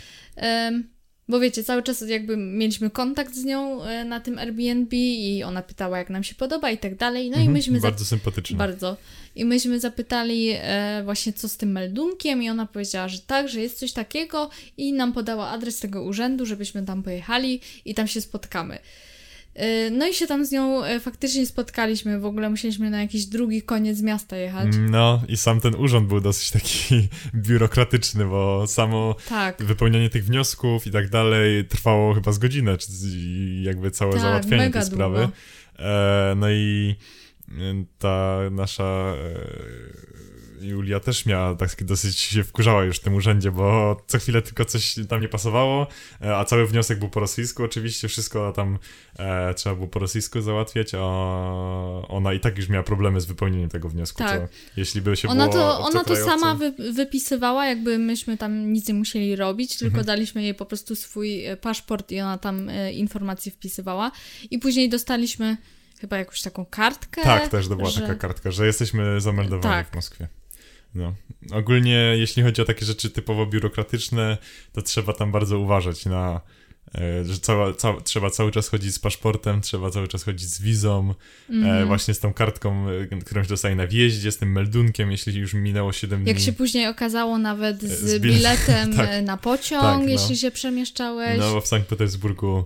Bo 1.29 1.40
wiecie, 1.40 1.64
cały 1.64 1.83
czas 1.83 2.05
jakby 2.09 2.37
mieliśmy 2.37 2.90
kontakt 2.90 3.35
z 3.35 3.44
nią 3.44 3.85
e, 3.85 4.05
na 4.05 4.20
tym 4.20 4.38
Airbnb 4.38 4.96
i 4.96 5.42
ona 5.42 5.62
pytała, 5.62 5.99
jak 5.99 6.11
nam 6.11 6.25
się 6.25 6.35
podoba 6.35 6.70
i 6.70 6.79
tak 6.79 6.94
dalej. 6.96 7.31
No 7.31 7.37
i 7.37 7.40
Mhm. 7.40 7.53
myśmy 7.53 7.81
za- 7.81 7.88
Bardzo 7.88 8.05
sympatyczne. 8.05 8.59
bardzo. 8.59 8.96
I 9.35 9.44
myśmy 9.44 9.81
zapytali 9.81 10.49
e, 10.55 11.03
właśnie, 11.05 11.33
co 11.33 11.49
z 11.49 11.57
tym 11.57 11.73
meldunkiem, 11.73 12.42
i 12.42 12.51
ona 12.51 12.66
powiedziała, 12.66 13.09
że 13.09 13.18
tak, 13.18 13.49
że 13.49 13.61
jest 13.61 13.79
coś 13.79 13.92
takiego, 13.92 14.51
i 14.77 14.92
nam 14.92 15.12
podała 15.12 15.49
adres 15.51 15.79
tego 15.81 16.03
urzędu, 16.03 16.46
żebyśmy 16.46 16.83
tam 16.83 17.03
pojechali 17.03 17.61
i 17.85 17.94
tam 17.94 18.07
się 18.09 18.20
spotkamy. 18.20 18.79
E, 19.61 19.90
no 19.90 20.09
i 20.09 20.14
się 20.14 20.27
tam 20.27 20.44
z 20.44 20.51
nią 20.53 20.85
e, 20.85 21.01
faktycznie 21.01 21.46
spotkaliśmy. 21.46 22.20
W 22.20 22.25
ogóle 22.25 22.51
musieliśmy 22.51 22.90
na 22.90 23.03
jakiś 23.03 23.27
drugi 23.27 23.62
koniec 23.62 24.03
miasta 24.03 24.37
jechać. 24.37 24.68
No 24.90 25.23
i 25.29 25.37
sam 25.37 25.61
ten 25.61 25.75
urząd 25.75 26.09
był 26.09 26.20
dosyć 26.20 26.51
taki 26.51 27.09
biurokratyczny, 27.49 28.25
bo 28.25 28.66
samo 28.66 29.14
Tak. 29.29 29.62
wypełnianie 29.62 30.11
tych 30.11 30.25
wniosków 30.25 30.87
i 30.87 30.90
tak 30.90 31.09
dalej 31.09 31.64
trwało 31.64 32.14
chyba 32.14 32.33
z 32.33 32.38
godzinę, 32.38 32.79
czy 32.79 32.87
jakby 33.62 33.90
całe 33.90 34.12
Tak, 34.12 34.20
załatwianie 34.20 34.70
tej 34.70 34.85
sprawy. 34.85 35.29
E, 35.79 36.35
no 36.37 36.51
i 36.51 36.96
e, 37.49 37.53
ta 37.99 38.38
nasza 38.51 39.14
e, 39.16 40.10
Julia 40.61 41.01
też 41.01 41.27
miała 41.27 41.55
tak 41.55 41.85
dosyć 41.85 42.18
się 42.18 42.44
wkurzała 42.44 42.85
już 42.85 42.96
w 42.96 43.01
tym 43.01 43.14
urzędzie, 43.14 43.51
bo 43.51 43.96
co 44.07 44.18
chwilę 44.18 44.42
tylko 44.42 44.64
coś 44.64 44.94
tam 45.09 45.20
nie 45.20 45.29
pasowało, 45.29 45.87
e, 46.23 46.37
a 46.37 46.44
cały 46.44 46.66
wniosek 46.66 46.99
był 46.99 47.09
po 47.09 47.20
rosyjsku 47.20 47.64
oczywiście, 47.64 48.09
wszystko 48.09 48.53
tam 48.53 48.79
e, 49.18 49.55
trzeba 49.55 49.75
było 49.75 49.88
po 49.88 49.99
rosyjsku 49.99 50.40
załatwiać, 50.40 50.94
a 50.94 51.01
ona 52.09 52.33
i 52.33 52.40
tak 52.40 52.57
już 52.59 52.68
miała 52.68 52.83
problemy 52.85 53.20
z 53.20 53.25
wypełnieniem 53.27 53.68
tego 53.68 53.88
wniosku, 53.88 54.18
Tak. 54.18 54.40
co 54.40 54.49
jeśli 54.77 55.01
by 55.03 55.16
się 55.16 55.29
Ona 55.29 55.49
było 55.49 55.62
to, 55.62 55.81
ona 55.81 56.05
to 56.05 56.16
sama 56.16 56.55
wy, 56.55 56.73
wypisywała, 56.92 57.66
jakby 57.66 57.99
myśmy 57.99 58.37
tam 58.37 58.73
nic 58.73 58.88
nie 58.88 58.94
musieli 58.94 59.37
robić, 59.37 59.79
tylko 59.79 59.99
Mhm. 59.99 60.07
daliśmy 60.07 60.42
jej 60.42 60.55
po 60.55 60.66
prostu 60.66 60.96
swój 60.96 61.44
e, 61.46 61.57
paszport 61.57 62.12
i 62.12 62.20
ona 62.20 62.38
tam 62.38 62.68
e, 62.68 62.92
informacje 62.92 63.53
wpisywała. 63.53 64.11
I 64.51 64.59
później 64.59 64.88
dostaliśmy 64.88 65.57
chyba 66.01 66.18
jakąś 66.18 66.42
taką 66.42 66.66
kartkę. 66.66 67.23
Tak, 67.23 67.49
też 67.49 67.68
to 67.68 67.77
była 67.77 67.90
że... 67.90 68.01
taka 68.01 68.14
kartka, 68.14 68.51
że 68.51 68.66
jesteśmy 68.66 69.20
zameldowani 69.20 69.75
Tak. 69.75 69.90
w 69.90 69.94
Moskwie. 69.94 70.29
No. 70.94 71.14
Ogólnie, 71.53 71.92
jeśli 72.18 72.42
chodzi 72.42 72.62
o 72.62 72.64
takie 72.64 72.87
rzeczy 72.87 73.11
typowo 73.11 73.46
biurokratyczne, 73.46 74.38
to 74.72 74.83
trzeba 74.83 75.12
tam 75.12 75.33
bardzo 75.33 75.59
uważać 75.59 76.07
na. 76.07 76.40
e, 76.94 77.24
Że 77.24 77.38
cała, 77.38 77.74
cała, 77.74 78.00
trzeba 78.00 78.31
cały 78.31 78.50
czas 78.53 78.68
chodzić 78.68 78.94
z 78.94 78.98
paszportem, 78.98 79.61
trzeba 79.61 79.90
cały 79.90 80.09
czas 80.09 80.22
chodzić 80.22 80.48
z 80.48 80.61
wizą, 80.62 81.14
Mhm. 81.50 81.83
e, 81.83 81.87
właśnie 81.87 82.14
z 82.14 82.18
tą 82.18 82.33
kartką, 82.33 82.87
e, 82.88 83.07
którą 83.24 83.42
się 83.42 83.48
dostaje 83.48 83.76
na 83.76 83.87
wjeździe, 83.87 84.33
z 84.33 84.38
tym 84.38 84.53
meldunkiem, 84.53 85.11
jeśli 85.11 85.38
już 85.40 85.55
minęło 85.55 85.92
7 85.92 86.20
dni. 86.22 86.29
Jak 86.29 86.38
się 86.40 86.53
później 86.53 86.87
okazało, 86.88 87.38
nawet 87.38 87.83
z, 87.83 88.00
Z 88.00 88.22
bile- 88.22 88.35
biletem 88.35 88.94
tak. 88.96 89.09
e, 89.11 89.22
na 89.22 89.37
pociąg, 89.37 89.83
Tak, 89.83 89.98
no. 90.03 90.09
jeśli 90.09 90.37
się 90.37 90.50
przemieszczałeś. 90.50 91.38
No, 91.38 91.53
bo 91.53 91.61
w 91.61 91.66
Sankt 91.66 91.88
Petersburgu 91.88 92.59
e, 92.59 92.64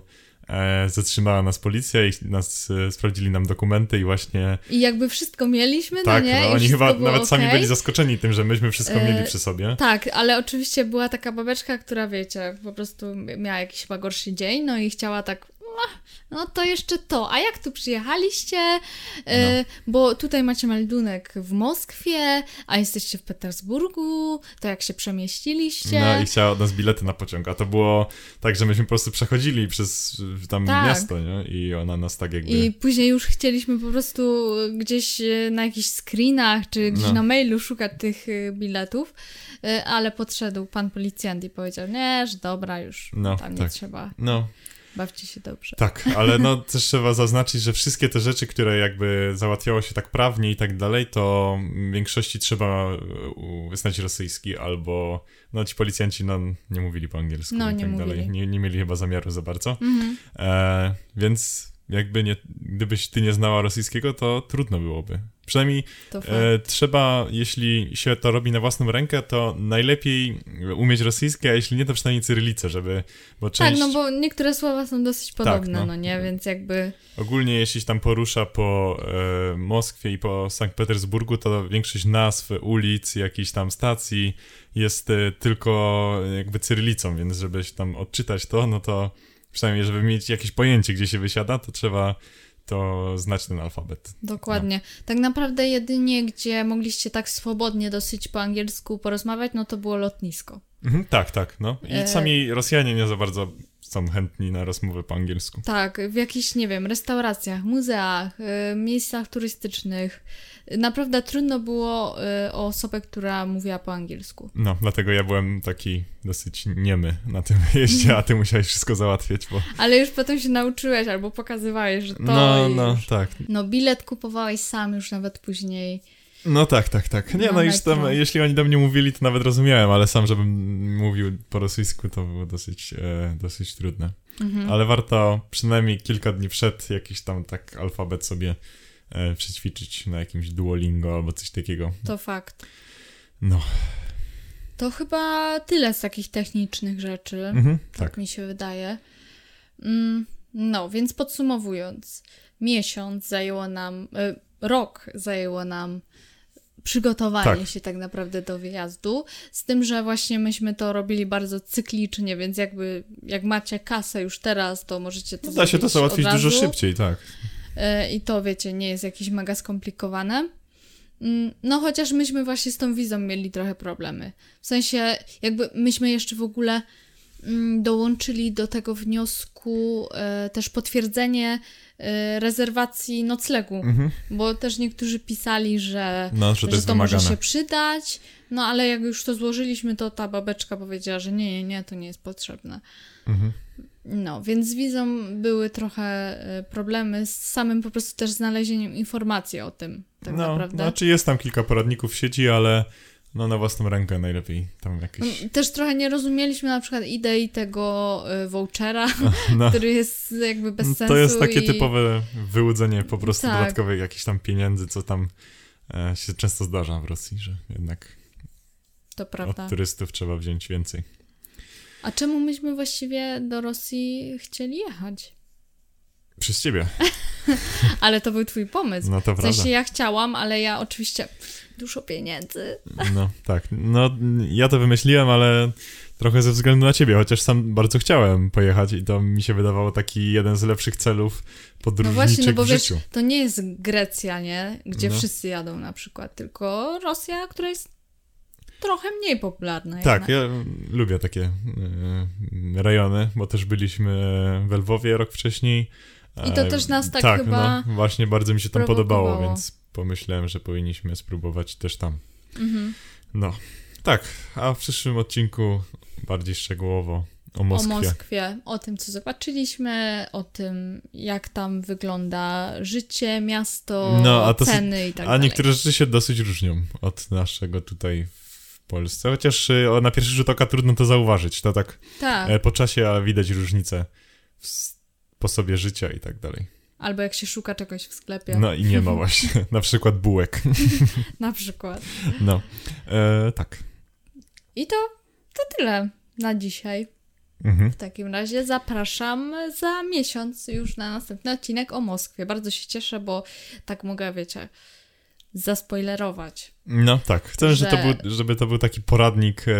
zatrzymała 0.87 1.43
nas 1.43 1.59
policja 1.59 2.05
i 2.05 2.11
nas 2.21 2.71
e, 2.87 2.91
sprawdzili 2.91 3.29
nam 3.29 3.45
dokumenty 3.45 3.99
i 3.99 4.03
właśnie 4.03 4.57
I 4.69 4.79
jakby 4.79 5.09
wszystko 5.09 5.47
mieliśmy, 5.47 6.03
tak, 6.03 6.23
no 6.23 6.29
nie? 6.29 6.41
no, 6.41 6.51
oni 6.51 6.69
chyba 6.69 6.93
nawet 6.93 7.27
sami 7.27 7.43
okej. 7.43 7.55
byli 7.55 7.67
zaskoczeni 7.67 8.17
tym, 8.17 8.33
że 8.33 8.43
myśmy 8.43 8.71
wszystko 8.71 8.95
E, 8.95 9.13
mieli 9.13 9.25
przy 9.25 9.39
sobie. 9.39 9.75
Tak, 9.79 10.09
ale 10.13 10.37
oczywiście 10.37 10.85
była 10.85 11.09
taka 11.09 11.31
babeczka, 11.31 11.77
która 11.77 12.07
wiecie, 12.07 12.57
po 12.63 12.73
prostu 12.73 13.05
miała 13.37 13.59
jakiś 13.59 13.81
chyba 13.81 13.97
gorszy 13.97 14.33
dzień, 14.33 14.63
no 14.63 14.77
i 14.77 14.89
chciała 14.89 15.23
tak. 15.23 15.47
"Ach, 15.87 15.99
No 16.31 16.45
to 16.45 16.63
jeszcze 16.63 16.97
to. 16.97 17.31
A 17.31 17.39
jak 17.39 17.57
tu 17.57 17.71
przyjechaliście? 17.71 18.57
E, 19.25 19.57
No. 19.57 19.65
Bo 19.87 20.15
tutaj 20.15 20.43
macie 20.43 20.67
meldunek 20.67 21.33
w 21.35 21.51
Moskwie, 21.51 22.43
a 22.67 22.77
jesteście 22.77 23.17
w 23.17 23.21
Petersburgu. 23.23 24.41
To 24.59 24.67
jak 24.67 24.81
się 24.81 24.93
przemieściliście? 24.93 25.99
No 25.99 26.19
i 26.21 26.25
chciała 26.25 26.51
od 26.51 26.59
nas 26.59 26.71
bilety 26.73 27.05
na 27.05 27.13
pociąg, 27.13 27.47
a 27.47 27.53
to 27.55 27.65
było 27.65 28.09
tak, 28.39 28.55
że 28.55 28.65
myśmy 28.65 28.83
po 28.83 28.87
prostu 28.89 29.11
przechodzili 29.11 29.67
przez 29.67 30.21
tam 30.49 30.65
Tak. 30.67 30.85
miasto, 30.85 31.19
nie? 31.19 31.43
I 31.43 31.73
ona 31.73 31.97
nas 31.97 32.17
tak 32.17 32.33
jakby... 32.33 32.51
I 32.51 32.71
później 32.71 33.07
już 33.07 33.25
chcieliśmy 33.25 33.79
po 33.79 33.91
prostu 33.91 34.51
gdzieś 34.77 35.21
e, 35.21 35.49
na 35.51 35.65
jakichś 35.65 35.87
screenach 35.87 36.69
czy 36.69 36.91
gdzieś 36.91 37.05
No. 37.07 37.13
na 37.13 37.23
mailu 37.23 37.59
szukać 37.59 37.91
tych 37.99 38.29
e, 38.29 38.51
biletów, 38.51 39.13
e, 39.63 39.85
ale 39.85 40.11
podszedł 40.11 40.65
pan 40.65 40.89
policjant 40.89 41.43
i 41.43 41.49
powiedział, 41.49 41.87
nie, 41.87 42.27
że 42.27 42.37
dobra, 42.37 42.79
już 42.79 43.11
No, 43.13 43.37
tam 43.37 43.51
nie 43.51 43.57
tak. 43.57 43.71
trzeba, 43.71 44.11
No, 44.17 44.47
bawcie 44.97 45.27
się 45.27 45.39
dobrze. 45.41 45.75
tak, 45.75 46.09
ale 46.17 46.39
no 46.39 46.57
też 46.71 46.83
trzeba 46.83 47.13
zaznaczyć, 47.13 47.61
że 47.61 47.73
wszystkie 47.73 48.09
te 48.09 48.19
rzeczy, 48.19 48.47
które 48.47 48.77
jakby 48.77 49.31
załatwiało 49.35 49.81
się 49.81 49.93
tak 49.93 50.11
prawnie 50.11 50.51
i 50.51 50.55
tak 50.55 50.77
dalej, 50.77 51.07
to 51.07 51.57
w 51.75 51.91
większości 51.91 52.39
trzeba 52.39 52.93
y, 53.73 53.77
znać 53.77 53.99
rosyjski 53.99 54.57
albo... 54.57 55.25
No 55.53 55.65
ci 55.65 55.75
policjanci 55.75 56.25
no, 56.25 56.39
nie 56.69 56.81
mówili 56.81 57.07
po 57.09 57.17
angielsku 57.19 57.55
No, 57.57 57.71
i 57.71 57.73
nie 57.75 57.79
tak 57.81 57.89
mówili. 57.91 58.09
dalej. 58.09 58.29
Nie, 58.29 58.47
nie 58.47 58.59
mieli 58.59 58.79
chyba 58.79 58.95
zamiaru 58.95 59.31
za 59.31 59.41
bardzo. 59.41 59.71
Mhm. 59.81 60.17
E, 60.39 60.95
więc 61.15 61.71
jakby 61.89 62.23
nie, 62.23 62.35
gdybyś 62.61 63.07
ty 63.07 63.21
nie 63.21 63.33
znała 63.33 63.61
rosyjskiego, 63.61 64.13
to 64.13 64.41
trudno 64.41 64.79
byłoby. 64.79 65.19
Przynajmniej. 65.45 65.83
E, 66.13 66.59
trzeba, 66.59 67.27
jeśli 67.31 67.91
się 67.93 68.15
to 68.15 68.31
robi 68.31 68.51
na 68.51 68.59
własną 68.59 68.91
rękę, 68.91 69.21
to 69.21 69.55
najlepiej 69.59 70.39
umieć 70.75 71.01
rosyjski, 71.01 71.47
a 71.47 71.53
jeśli 71.53 71.77
nie, 71.77 71.85
to 71.85 71.93
przynajmniej 71.93 72.21
cyrylicę, 72.21 72.69
żeby, 72.69 73.03
bo 73.41 73.49
Tak, 73.49 73.57
część, 73.57 73.79
no 73.79 73.93
bo 73.93 74.09
niektóre 74.09 74.53
słowa 74.53 74.87
są 74.87 75.03
dosyć 75.03 75.33
podobne, 75.33 75.79
no. 75.79 75.85
no. 75.85 75.95
nie, 75.95 76.21
więc 76.21 76.45
jakby 76.45 76.91
ogólnie 77.17 77.59
jeśli 77.59 77.81
się 77.81 77.87
tam 77.87 77.99
porusza 77.99 78.45
po 78.45 78.99
e, 79.53 79.57
Moskwie 79.57 80.11
i 80.11 80.17
po 80.17 80.49
Sankt 80.49 80.75
Petersburgu, 80.75 81.37
to 81.37 81.69
większość 81.69 82.05
nazw, 82.05 82.51
ulic, 82.61 83.15
jakichś 83.15 83.51
tam 83.51 83.71
stacji 83.71 84.35
jest 84.75 85.09
e, 85.09 85.31
tylko 85.31 86.21
jakby 86.37 86.59
cyrylicą, 86.59 87.17
więc 87.17 87.37
żeby 87.37 87.63
się 87.63 87.73
tam 87.73 87.95
odczytać 87.95 88.45
to, 88.45 88.67
no 88.67 88.79
to 88.79 89.11
przynajmniej, 89.51 89.85
żeby 89.85 90.03
mieć 90.03 90.29
jakieś 90.29 90.51
pojęcie, 90.51 90.93
gdzie 90.93 91.07
się 91.07 91.19
wysiada, 91.19 91.59
to 91.59 91.71
trzeba 91.71 92.15
to 92.65 93.17
znać 93.17 93.45
ten 93.47 93.59
alfabet. 93.59 94.13
dokładnie. 94.23 94.81
Tak 95.05 95.17
naprawdę 95.17 95.67
jedynie, 95.67 96.25
gdzie 96.25 96.63
mogliście 96.63 97.09
tak 97.09 97.29
swobodnie 97.29 97.89
dosyć 97.89 98.27
po 98.27 98.41
angielsku 98.41 98.97
porozmawiać, 98.97 99.51
no 99.55 99.65
to 99.65 99.77
było 99.77 99.97
lotnisko. 99.97 100.59
Mhm, 100.85 101.05
tak, 101.05 101.31
tak, 101.31 101.59
no. 101.59 101.77
I 101.83 101.93
E, 101.93 102.07
sami 102.07 102.51
Rosjanie 102.51 102.95
nie 102.95 103.07
za 103.07 103.15
bardzo 103.15 103.51
są 103.95 104.07
chętni 104.09 104.51
na 104.51 104.65
rozmowę 104.65 105.03
po 105.03 105.15
angielsku. 105.15 105.61
Tak, 105.65 106.01
w 106.09 106.15
jakichś, 106.15 106.55
nie 106.55 106.67
wiem, 106.67 106.85
restauracjach, 106.85 107.63
muzeach, 107.63 108.39
y, 108.39 108.75
miejscach 108.75 109.27
turystycznych. 109.27 110.23
Naprawdę 110.77 111.21
trudno 111.21 111.59
było 111.59 112.15
y, 112.47 112.51
o 112.51 112.65
osobę, 112.67 113.01
która 113.01 113.45
mówiła 113.45 113.79
po 113.79 113.93
angielsku. 113.93 114.49
No, 114.55 114.77
dlatego 114.81 115.11
ja 115.11 115.23
byłem 115.23 115.61
taki 115.61 116.03
dosyć 116.25 116.65
niemy 116.75 117.15
na 117.27 117.41
tym 117.41 117.57
jeździe, 117.81 118.17
a 118.17 118.23
ty 118.23 118.35
musiałeś 118.35 118.67
wszystko 118.67 118.95
załatwiać, 118.95 119.47
bo... 119.51 119.61
Ale 119.77 119.97
już 119.97 120.09
potem 120.09 120.39
się 120.39 120.49
nauczyłeś 120.49 121.07
albo 121.07 121.31
pokazywałeś, 121.31 122.03
że 122.05 122.15
to 122.15 122.23
No, 122.23 122.69
no, 122.69 122.91
już. 122.91 123.07
tak. 123.07 123.29
No 123.49 123.63
bilet 123.63 124.03
kupowałeś 124.03 124.59
sam 124.59 124.93
już 124.93 125.11
nawet 125.11 125.39
później. 125.39 126.01
No 126.45 126.65
tak, 126.65 126.89
tak, 126.89 127.09
tak. 127.09 127.33
Nie, 127.33 127.45
Na 127.47 127.51
no 127.51 127.63
już 127.63 127.81
tam, 127.81 128.13
jeśli 128.13 128.41
oni 128.41 128.53
do 128.53 128.63
mnie 128.63 128.77
mówili, 128.77 129.13
to 129.13 129.19
nawet 129.21 129.43
rozumiałem, 129.43 129.91
ale 129.91 130.07
sam, 130.07 130.27
żebym 130.27 130.97
mówił 130.97 131.37
po 131.49 131.59
rosyjsku, 131.59 132.09
to 132.09 132.23
było 132.23 132.45
dosyć, 132.45 132.93
e, 132.93 133.37
dosyć 133.41 133.75
trudne. 133.75 134.09
Mhm. 134.41 134.71
Ale 134.71 134.85
warto 134.85 135.47
przynajmniej 135.51 135.97
kilka 135.97 136.31
dni 136.31 136.49
przed 136.49 136.89
jakiś 136.89 137.21
tam 137.21 137.43
tak 137.43 137.77
alfabet 137.77 138.25
sobie 138.25 138.55
e, 139.09 139.35
przećwiczyć 139.35 140.07
na 140.07 140.19
jakimś 140.19 140.49
Duolingo 140.49 141.15
albo 141.15 141.31
coś 141.33 141.49
takiego. 141.51 141.91
To 142.05 142.17
fakt. 142.17 142.65
No, 143.41 143.61
To 144.77 144.91
chyba 144.91 145.59
tyle 145.59 145.93
z 145.93 145.99
takich 145.99 146.31
technicznych 146.31 146.99
rzeczy. 146.99 147.45
mhm, 147.47 147.77
Tak 147.79 148.09
tak. 148.09 148.17
mi 148.17 148.27
się 148.27 148.47
wydaje. 148.47 148.97
Mm, 149.83 150.25
no, 150.53 150.89
więc 150.89 151.13
podsumowując, 151.13 152.23
miesiąc 152.61 153.27
zajęło 153.27 153.67
nam, 153.67 154.07
e, 154.15 154.35
rok 154.61 155.09
zajęło 155.15 155.65
nam 155.65 156.01
przygotowanie 156.85 157.59
Tak. 157.59 157.69
się 157.69 157.81
tak 157.81 157.95
naprawdę 157.95 158.41
do 158.41 158.59
wyjazdu, 158.59 159.25
z 159.51 159.63
tym, 159.63 159.83
że 159.83 160.03
właśnie 160.03 160.39
myśmy 160.39 160.73
to 160.73 160.93
robili 160.93 161.25
bardzo 161.25 161.59
cyklicznie, 161.59 162.37
więc 162.37 162.57
jakby 162.57 163.03
jak 163.23 163.43
macie 163.43 163.79
kasę 163.79 164.21
już 164.21 164.39
teraz, 164.39 164.85
to 164.85 164.99
możecie 164.99 165.37
to 165.37 165.51
Da 165.51 165.67
się 165.67 165.79
to 165.79 165.89
załatwić 165.89 166.25
dużo 166.31 166.51
szybciej, 166.51 166.93
tak. 166.93 167.17
E, 167.77 168.13
I 168.13 168.21
to, 168.21 168.43
wiecie, 168.43 168.73
nie 168.73 168.89
jest 168.89 169.03
jakieś 169.03 169.29
mega 169.29 169.55
skomplikowane. 169.55 170.49
Mm, 171.21 171.51
No, 171.63 171.79
chociaż 171.79 172.11
myśmy 172.11 172.43
właśnie 172.43 172.71
z 172.71 172.77
tą 172.77 172.95
wizą 172.95 173.19
mieli 173.19 173.51
trochę 173.51 173.75
problemy. 173.75 174.31
W 174.61 174.67
sensie, 174.67 175.17
jakby 175.41 175.69
myśmy 175.75 176.09
jeszcze 176.09 176.35
w 176.35 176.41
ogóle 176.41 176.81
dołączyli 177.79 178.51
do 178.51 178.67
tego 178.67 178.95
wniosku 178.95 180.07
e, 180.13 180.49
też 180.53 180.69
potwierdzenie 180.69 181.59
e, 181.97 182.39
rezerwacji 182.39 183.23
noclegu, 183.23 183.75
Mhm. 183.75 184.11
bo 184.31 184.53
też 184.55 184.77
niektórzy 184.77 185.19
pisali, 185.19 185.79
że, 185.79 186.29
No, 186.33 186.55
że 186.55 186.67
to 186.67 186.75
jest 186.75 186.87
może 186.87 187.07
wymagane. 187.17 187.29
się 187.29 187.37
przydać, 187.37 188.19
no 188.51 188.63
ale 188.65 188.87
jak 188.87 189.01
już 189.01 189.23
to 189.23 189.35
złożyliśmy, 189.35 189.95
to 189.95 190.11
ta 190.11 190.27
babeczka 190.27 190.77
powiedziała, 190.77 191.19
że 191.19 191.31
nie, 191.31 191.51
nie, 191.51 191.63
nie, 191.63 191.83
to 191.83 191.95
nie 191.95 192.07
jest 192.07 192.21
potrzebne. 192.23 192.79
Mhm. 193.27 193.51
No, 194.05 194.41
więc 194.41 194.67
z 194.67 194.73
wizą 194.73 195.19
były 195.41 195.69
trochę 195.69 196.03
e, 196.03 196.63
problemy 196.63 197.25
z 197.25 197.35
samym 197.35 197.81
po 197.81 197.91
prostu 197.91 198.17
też 198.17 198.29
znalezieniem 198.31 198.95
informacji 198.95 199.59
o 199.59 199.71
tym, 199.71 200.03
tak 200.23 200.33
no, 200.33 200.47
naprawdę. 200.47 200.77
znaczy 200.77 201.05
jest 201.05 201.25
tam 201.25 201.37
kilka 201.37 201.63
poradników 201.63 202.11
w 202.11 202.15
sieci, 202.15 202.49
ale 202.49 202.85
no 203.35 203.47
na 203.47 203.57
własną 203.57 203.89
rękę 203.89 204.19
najlepiej 204.19 204.67
tam 204.81 204.99
jakieś... 205.01 205.41
No, 205.43 205.49
Też 205.49 205.71
trochę 205.71 205.95
nie 205.95 206.09
rozumieliśmy 206.09 206.69
na 206.69 206.81
przykład 206.81 207.05
idei 207.07 207.49
tego 207.49 208.23
y, 208.43 208.49
vouchera, 208.49 209.07
No, 209.57 209.69
który 209.69 209.93
jest 209.93 210.31
jakby 210.31 210.71
bez 210.71 210.85
sensu. 210.87 211.05
to 211.07 211.17
jest 211.17 211.39
takie 211.39 211.59
i... 211.59 211.67
typowe 211.67 212.21
wyłudzenie 212.51 213.03
po 213.03 213.17
prostu 213.17 213.47
Tak. 213.47 213.59
dodatkowych 213.59 213.99
jakichś 213.99 214.23
tam 214.23 214.39
pieniędzy, 214.39 214.87
co 214.87 215.03
tam 215.03 215.27
e, 215.93 216.15
się 216.15 216.33
często 216.33 216.63
zdarza 216.65 216.99
w 216.99 217.05
Rosji, 217.05 217.37
że 217.39 217.57
jednak 217.69 218.15
To 219.15 219.25
prawda. 219.25 219.63
od 219.63 219.69
turystów 219.69 220.11
trzeba 220.11 220.37
wziąć 220.37 220.67
więcej. 220.67 221.03
A 222.03 222.11
czemu 222.11 222.39
myśmy 222.39 222.75
właściwie 222.75 223.41
do 223.41 223.61
Rosji 223.61 224.33
chcieli 224.39 224.77
jechać? 224.77 225.33
Przez 226.39 226.61
ciebie, 226.61 226.85
Ale 228.01 228.21
to 228.21 228.31
był 228.31 228.45
twój 228.45 228.65
pomysł. 228.65 229.11
no 229.11 229.21
to 229.21 229.21
W 229.21 229.23
prawda. 229.35 229.53
sensie 229.53 229.69
ja 229.69 229.83
chciałam, 229.83 230.35
ale 230.35 230.61
ja 230.61 230.79
oczywiście 230.79 231.27
dużo 231.77 232.01
pieniędzy. 232.01 232.77
No 233.13 233.29
tak, 233.45 233.63
no 233.71 234.09
ja 234.49 234.67
to 234.67 234.79
wymyśliłem, 234.79 235.29
ale 235.29 235.71
trochę 236.17 236.41
ze 236.41 236.51
względu 236.51 236.85
na 236.85 236.93
ciebie, 236.93 237.13
chociaż 237.15 237.41
sam 237.41 237.73
bardzo 237.73 237.99
chciałem 237.99 238.51
pojechać 238.51 238.93
i 238.93 239.03
to 239.03 239.21
mi 239.21 239.43
się 239.43 239.53
wydawało 239.53 239.91
taki 239.91 240.31
jeden 240.31 240.55
z 240.55 240.63
lepszych 240.63 240.95
celów 240.97 241.43
No 241.45 241.81
podróżniczych 241.83 242.15
właśnie, 242.15 242.45
no 242.45 242.53
bo 242.53 242.65
w 242.65 242.67
wiesz, 242.67 242.81
życiu. 242.81 242.99
to 243.11 243.21
nie 243.21 243.37
jest 243.37 243.61
Grecja, 243.81 244.39
nie? 244.39 244.79
Gdzie 244.85 245.09
No. 245.09 245.15
wszyscy 245.17 245.47
jadą 245.47 245.79
na 245.79 245.93
przykład, 245.93 246.35
tylko 246.35 246.99
Rosja, 247.03 247.47
która 247.47 247.69
jest 247.69 247.89
trochę 248.79 249.07
mniej 249.19 249.39
popularna. 249.39 250.01
Tak, 250.01 250.29
ja 250.29 250.39
lubię 250.91 251.19
takie 251.19 251.41
e, 252.77 252.83
rejony, 252.83 253.29
bo 253.35 253.47
też 253.47 253.65
byliśmy 253.65 254.11
w 254.67 254.71
Lwowie 254.71 255.17
rok 255.17 255.31
wcześniej. 255.31 255.89
I 256.37 256.51
to 256.53 256.61
E, 256.61 256.65
też 256.65 256.87
nas 256.87 257.11
tak 257.11 257.21
tak, 257.21 257.39
chyba 257.43 257.83
no, 257.87 257.93
właśnie 257.93 258.27
bardzo 258.27 258.53
mi 258.53 258.61
się 258.61 258.69
tam 258.69 258.85
podobało, 258.85 259.41
więc 259.41 259.71
pomyślałem, 259.93 260.47
że 260.47 260.59
powinniśmy 260.59 261.15
spróbować 261.15 261.75
też 261.75 261.97
tam. 261.97 262.17
Mhm. 262.59 262.93
No, 263.33 263.53
tak, 264.03 264.23
a 264.55 264.73
w 264.73 264.77
przyszłym 264.79 265.17
odcinku 265.17 265.81
bardziej 266.27 266.55
szczegółowo 266.55 267.25
o 267.53 267.59
O 267.59 267.63
Moskwie. 267.63 267.89
Moskwie, 267.93 268.59
o 268.65 268.79
tym, 268.79 268.97
co 268.97 269.11
zobaczyliśmy, 269.11 270.25
o 270.31 270.43
tym, 270.43 271.01
jak 271.13 271.49
tam 271.49 271.81
wygląda 271.81 272.73
życie, 272.81 273.41
miasto, 273.41 274.19
No, 274.23 274.45
a 274.45 274.53
to 274.53 274.65
ceny 274.65 275.07
i 275.09 275.13
tak 275.13 275.25
a 275.25 275.29
dalej. 275.29 275.41
niektóre 275.41 275.73
rzeczy 275.73 275.93
się 275.93 276.05
dosyć 276.05 276.39
różnią 276.39 276.81
od 277.01 277.31
naszego 277.31 277.81
tutaj 277.81 278.27
w 278.73 278.79
Polsce, 278.87 279.29
chociaż 279.29 279.69
o, 279.91 280.01
na 280.01 280.11
pierwszy 280.11 280.31
rzut 280.31 280.49
oka 280.49 280.65
trudno 280.65 280.95
to 280.95 281.05
zauważyć, 281.05 281.61
to 281.61 281.73
tak 281.73 281.99
Tak, 282.19 282.49
e, 282.49 282.59
po 282.59 282.71
czasie 282.71 283.07
widać 283.25 283.49
różnice 283.49 284.05
w 284.59 284.94
sposobie 285.47 285.77
życia 285.77 286.11
i 286.11 286.19
tak 286.19 286.39
dalej. 286.39 286.67
albo 286.97 287.21
jak 287.21 287.33
się 287.33 287.47
szuka 287.47 287.75
czegoś 287.75 288.07
w 288.07 288.13
sklepie, 288.13 288.57
No 288.59 288.73
i 288.73 288.83
nie 288.83 289.01
ma 289.01 289.13
właśnie, 289.21 289.65
na 289.71 289.81
przykład 289.81 290.19
bułek. 290.19 290.61
na 291.39 291.51
przykład. 291.51 292.01
No, 292.41 292.61
e, 293.07 293.51
tak. 293.51 293.77
I 294.75 294.87
to, 294.87 294.95
to 295.53 295.63
tyle 295.77 296.09
na 296.37 296.55
dzisiaj. 296.55 297.07
Mhm. 297.65 297.91
W 297.91 297.95
takim 297.95 298.27
razie 298.27 298.65
zapraszam 298.65 299.53
za 299.79 300.03
miesiąc 300.03 300.67
już 300.67 300.97
na 300.97 301.11
następny 301.11 301.51
odcinek 301.51 301.91
o 301.91 302.01
Moskwie. 302.01 302.45
Bardzo 302.45 302.71
się 302.71 302.87
cieszę, 302.87 303.19
bo 303.19 303.43
tak 303.85 304.03
mogę, 304.03 304.33
wiecie, 304.33 304.69
zaspoilerować. 305.53 306.71
No 306.85 307.17
tak, 307.17 307.43
chcę, 307.43 307.75
że... 307.75 307.75
Że- 307.75 307.97
to 307.97 307.97
był, 307.97 308.31
żeby 308.31 308.55
to 308.55 308.67
był 308.67 308.77
taki 308.77 309.01
poradnik 309.01 309.67
e, 309.67 309.73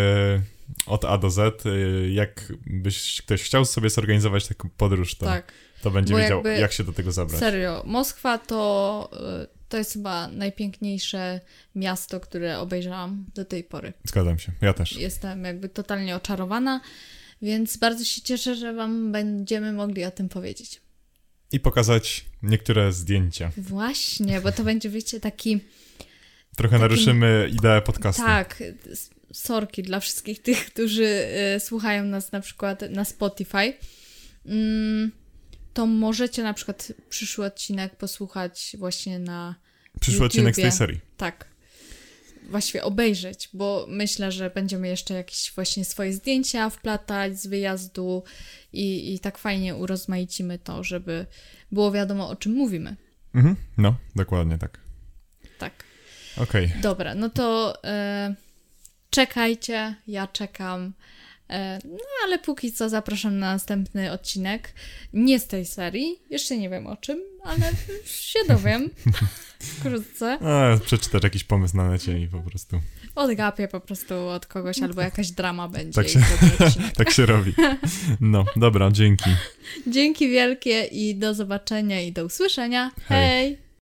od 0.86 1.06
A 1.06 1.17
do 1.17 1.30
Z. 1.30 1.65
E, 1.65 1.69
jak 2.10 2.54
byś 2.65 3.21
ktoś 3.21 3.43
chciał 3.43 3.65
sobie 3.65 3.89
zorganizować 3.89 4.47
taką 4.47 4.69
podróż, 4.78 5.15
to, 5.15 5.25
Tak. 5.25 5.51
to 5.82 5.91
będzie 5.91 6.13
Bo 6.13 6.19
wiedział, 6.19 6.43
jak 6.45 6.73
się 6.73 6.84
do 6.84 6.93
tego 6.93 7.12
zabrać. 7.12 7.39
Serio, 7.39 7.84
Moskwa 7.86 8.38
to, 8.38 9.10
y, 9.43 9.47
to 9.69 9.78
jest 9.78 9.93
chyba 9.93 10.28
najpiękniejsze 10.28 11.39
miasto, 11.75 12.19
które 12.19 12.60
obejrzałam 12.60 13.25
do 13.36 13.45
tej 13.45 13.63
pory. 13.63 13.93
Zgadzam 14.04 14.39
się, 14.39 14.51
ja 14.62 14.73
też. 14.73 14.91
Jestem 14.97 15.43
jakby 15.43 15.69
totalnie 15.69 16.15
oczarowana, 16.15 16.82
więc 17.41 17.78
bardzo 17.78 18.06
się 18.06 18.21
cieszę, 18.21 18.56
że 18.56 18.73
Wam 18.73 19.12
będziemy 19.12 19.73
mogli 19.73 20.06
o 20.06 20.12
tym 20.12 20.30
powiedzieć. 20.30 20.82
I 21.51 21.60
pokazać 21.60 22.25
niektóre 22.43 22.91
zdjęcia. 22.91 23.51
Właśnie, 23.58 24.41
bo 24.41 24.51
to 24.51 24.63
będzie, 24.63 24.89
wiecie, 24.89 25.19
taki. 25.19 25.60
Trochę 26.58 26.80
naruszymy 26.80 27.49
ideę 27.54 27.82
podcastu. 27.82 28.21
Tak, 28.21 28.63
sorki 29.38 29.84
dla 29.84 30.00
wszystkich 30.00 30.41
tych, 30.41 30.65
którzy 30.65 31.28
y, 31.56 31.60
słuchają 31.60 32.04
nas 32.04 32.32
na 32.32 32.39
przykład 32.39 32.82
na 32.89 33.06
Spotify. 33.06 33.74
Mm, 34.45 35.12
to 35.74 35.86
możecie 35.86 36.43
na 36.43 36.54
przykład 36.54 36.91
przyszły 37.10 37.45
odcinek 37.45 37.95
posłuchać 37.95 38.76
właśnie 38.80 39.19
na 39.19 39.56
Przyszły 40.00 40.26
odcinek 40.26 40.54
z 40.54 40.56
tej 40.56 40.65
YouTubie. 40.65 40.78
serii. 40.78 41.00
tak, 41.17 41.45
właściwie 42.50 42.84
obejrzeć, 42.84 43.50
bo 43.54 43.86
myślę, 43.89 44.32
że 44.32 44.50
będziemy 44.50 44.88
jeszcze 44.88 45.13
jakieś 45.13 45.52
właśnie 45.56 45.86
swoje 45.86 46.13
zdjęcia 46.13 46.69
wplatać 46.69 47.39
z 47.39 47.48
wyjazdu 47.48 48.24
i, 48.74 49.13
i 49.13 49.19
tak 49.19 49.38
fajnie 49.38 49.76
urozmaicimy 49.76 50.60
to, 50.60 50.84
żeby 50.84 51.26
było 51.71 51.91
wiadomo 51.91 52.30
o 52.30 52.36
czym 52.36 52.52
mówimy. 52.54 52.95
Mhm. 53.36 53.56
No, 53.78 53.95
dokładnie 54.15 54.58
tak. 54.58 54.80
Tak. 55.60 55.84
Okej. 56.38 56.71
Dobra, 56.82 57.15
no 57.15 57.30
to 57.30 57.78
e, 57.84 58.36
czekajcie, 59.15 59.95
ja 60.08 60.28
czekam. 60.28 60.93
E, 61.49 61.80
no 61.86 61.97
ale 62.23 62.39
póki 62.39 62.71
co 62.73 62.89
zapraszam 62.89 63.39
na 63.39 63.54
następny 63.54 64.12
odcinek. 64.12 64.73
Nie 65.13 65.39
z 65.39 65.47
tej 65.47 65.65
serii, 65.65 66.19
jeszcze 66.30 66.58
nie 66.58 66.69
wiem 66.69 66.88
o 66.88 66.97
czym, 66.97 67.19
ale 67.43 67.71
się 68.06 68.39
dowiem 68.49 68.89
wkrótce. 69.60 70.38
A, 70.41 70.78
Przeczytasz 70.86 71.23
jakiś 71.23 71.43
pomysł 71.43 71.78
na 71.78 71.89
necie 71.89 72.19
i 72.19 72.28
po 72.28 72.39
prostu 72.39 72.80
Odgapię 73.15 73.67
po 73.67 73.80
prostu 73.80 74.28
od 74.28 74.45
kogoś 74.45 74.82
albo 74.82 75.01
jakaś 75.01 75.32
drama 75.32 75.67
będzie. 75.67 75.95
Tak 75.95 76.08
się- 76.10 76.21
tak 76.97 77.12
się 77.12 77.25
robi. 77.25 77.54
No, 78.21 78.45
dobra, 78.56 78.91
dzięki. 78.91 79.30
Dzięki 79.88 80.30
wielkie 80.30 80.84
i 80.86 81.15
do 81.15 81.34
zobaczenia 81.34 82.01
i 82.01 82.12
do 82.12 82.25
usłyszenia. 82.25 82.91
Hej. 83.08 83.17
Hej. 83.30 83.64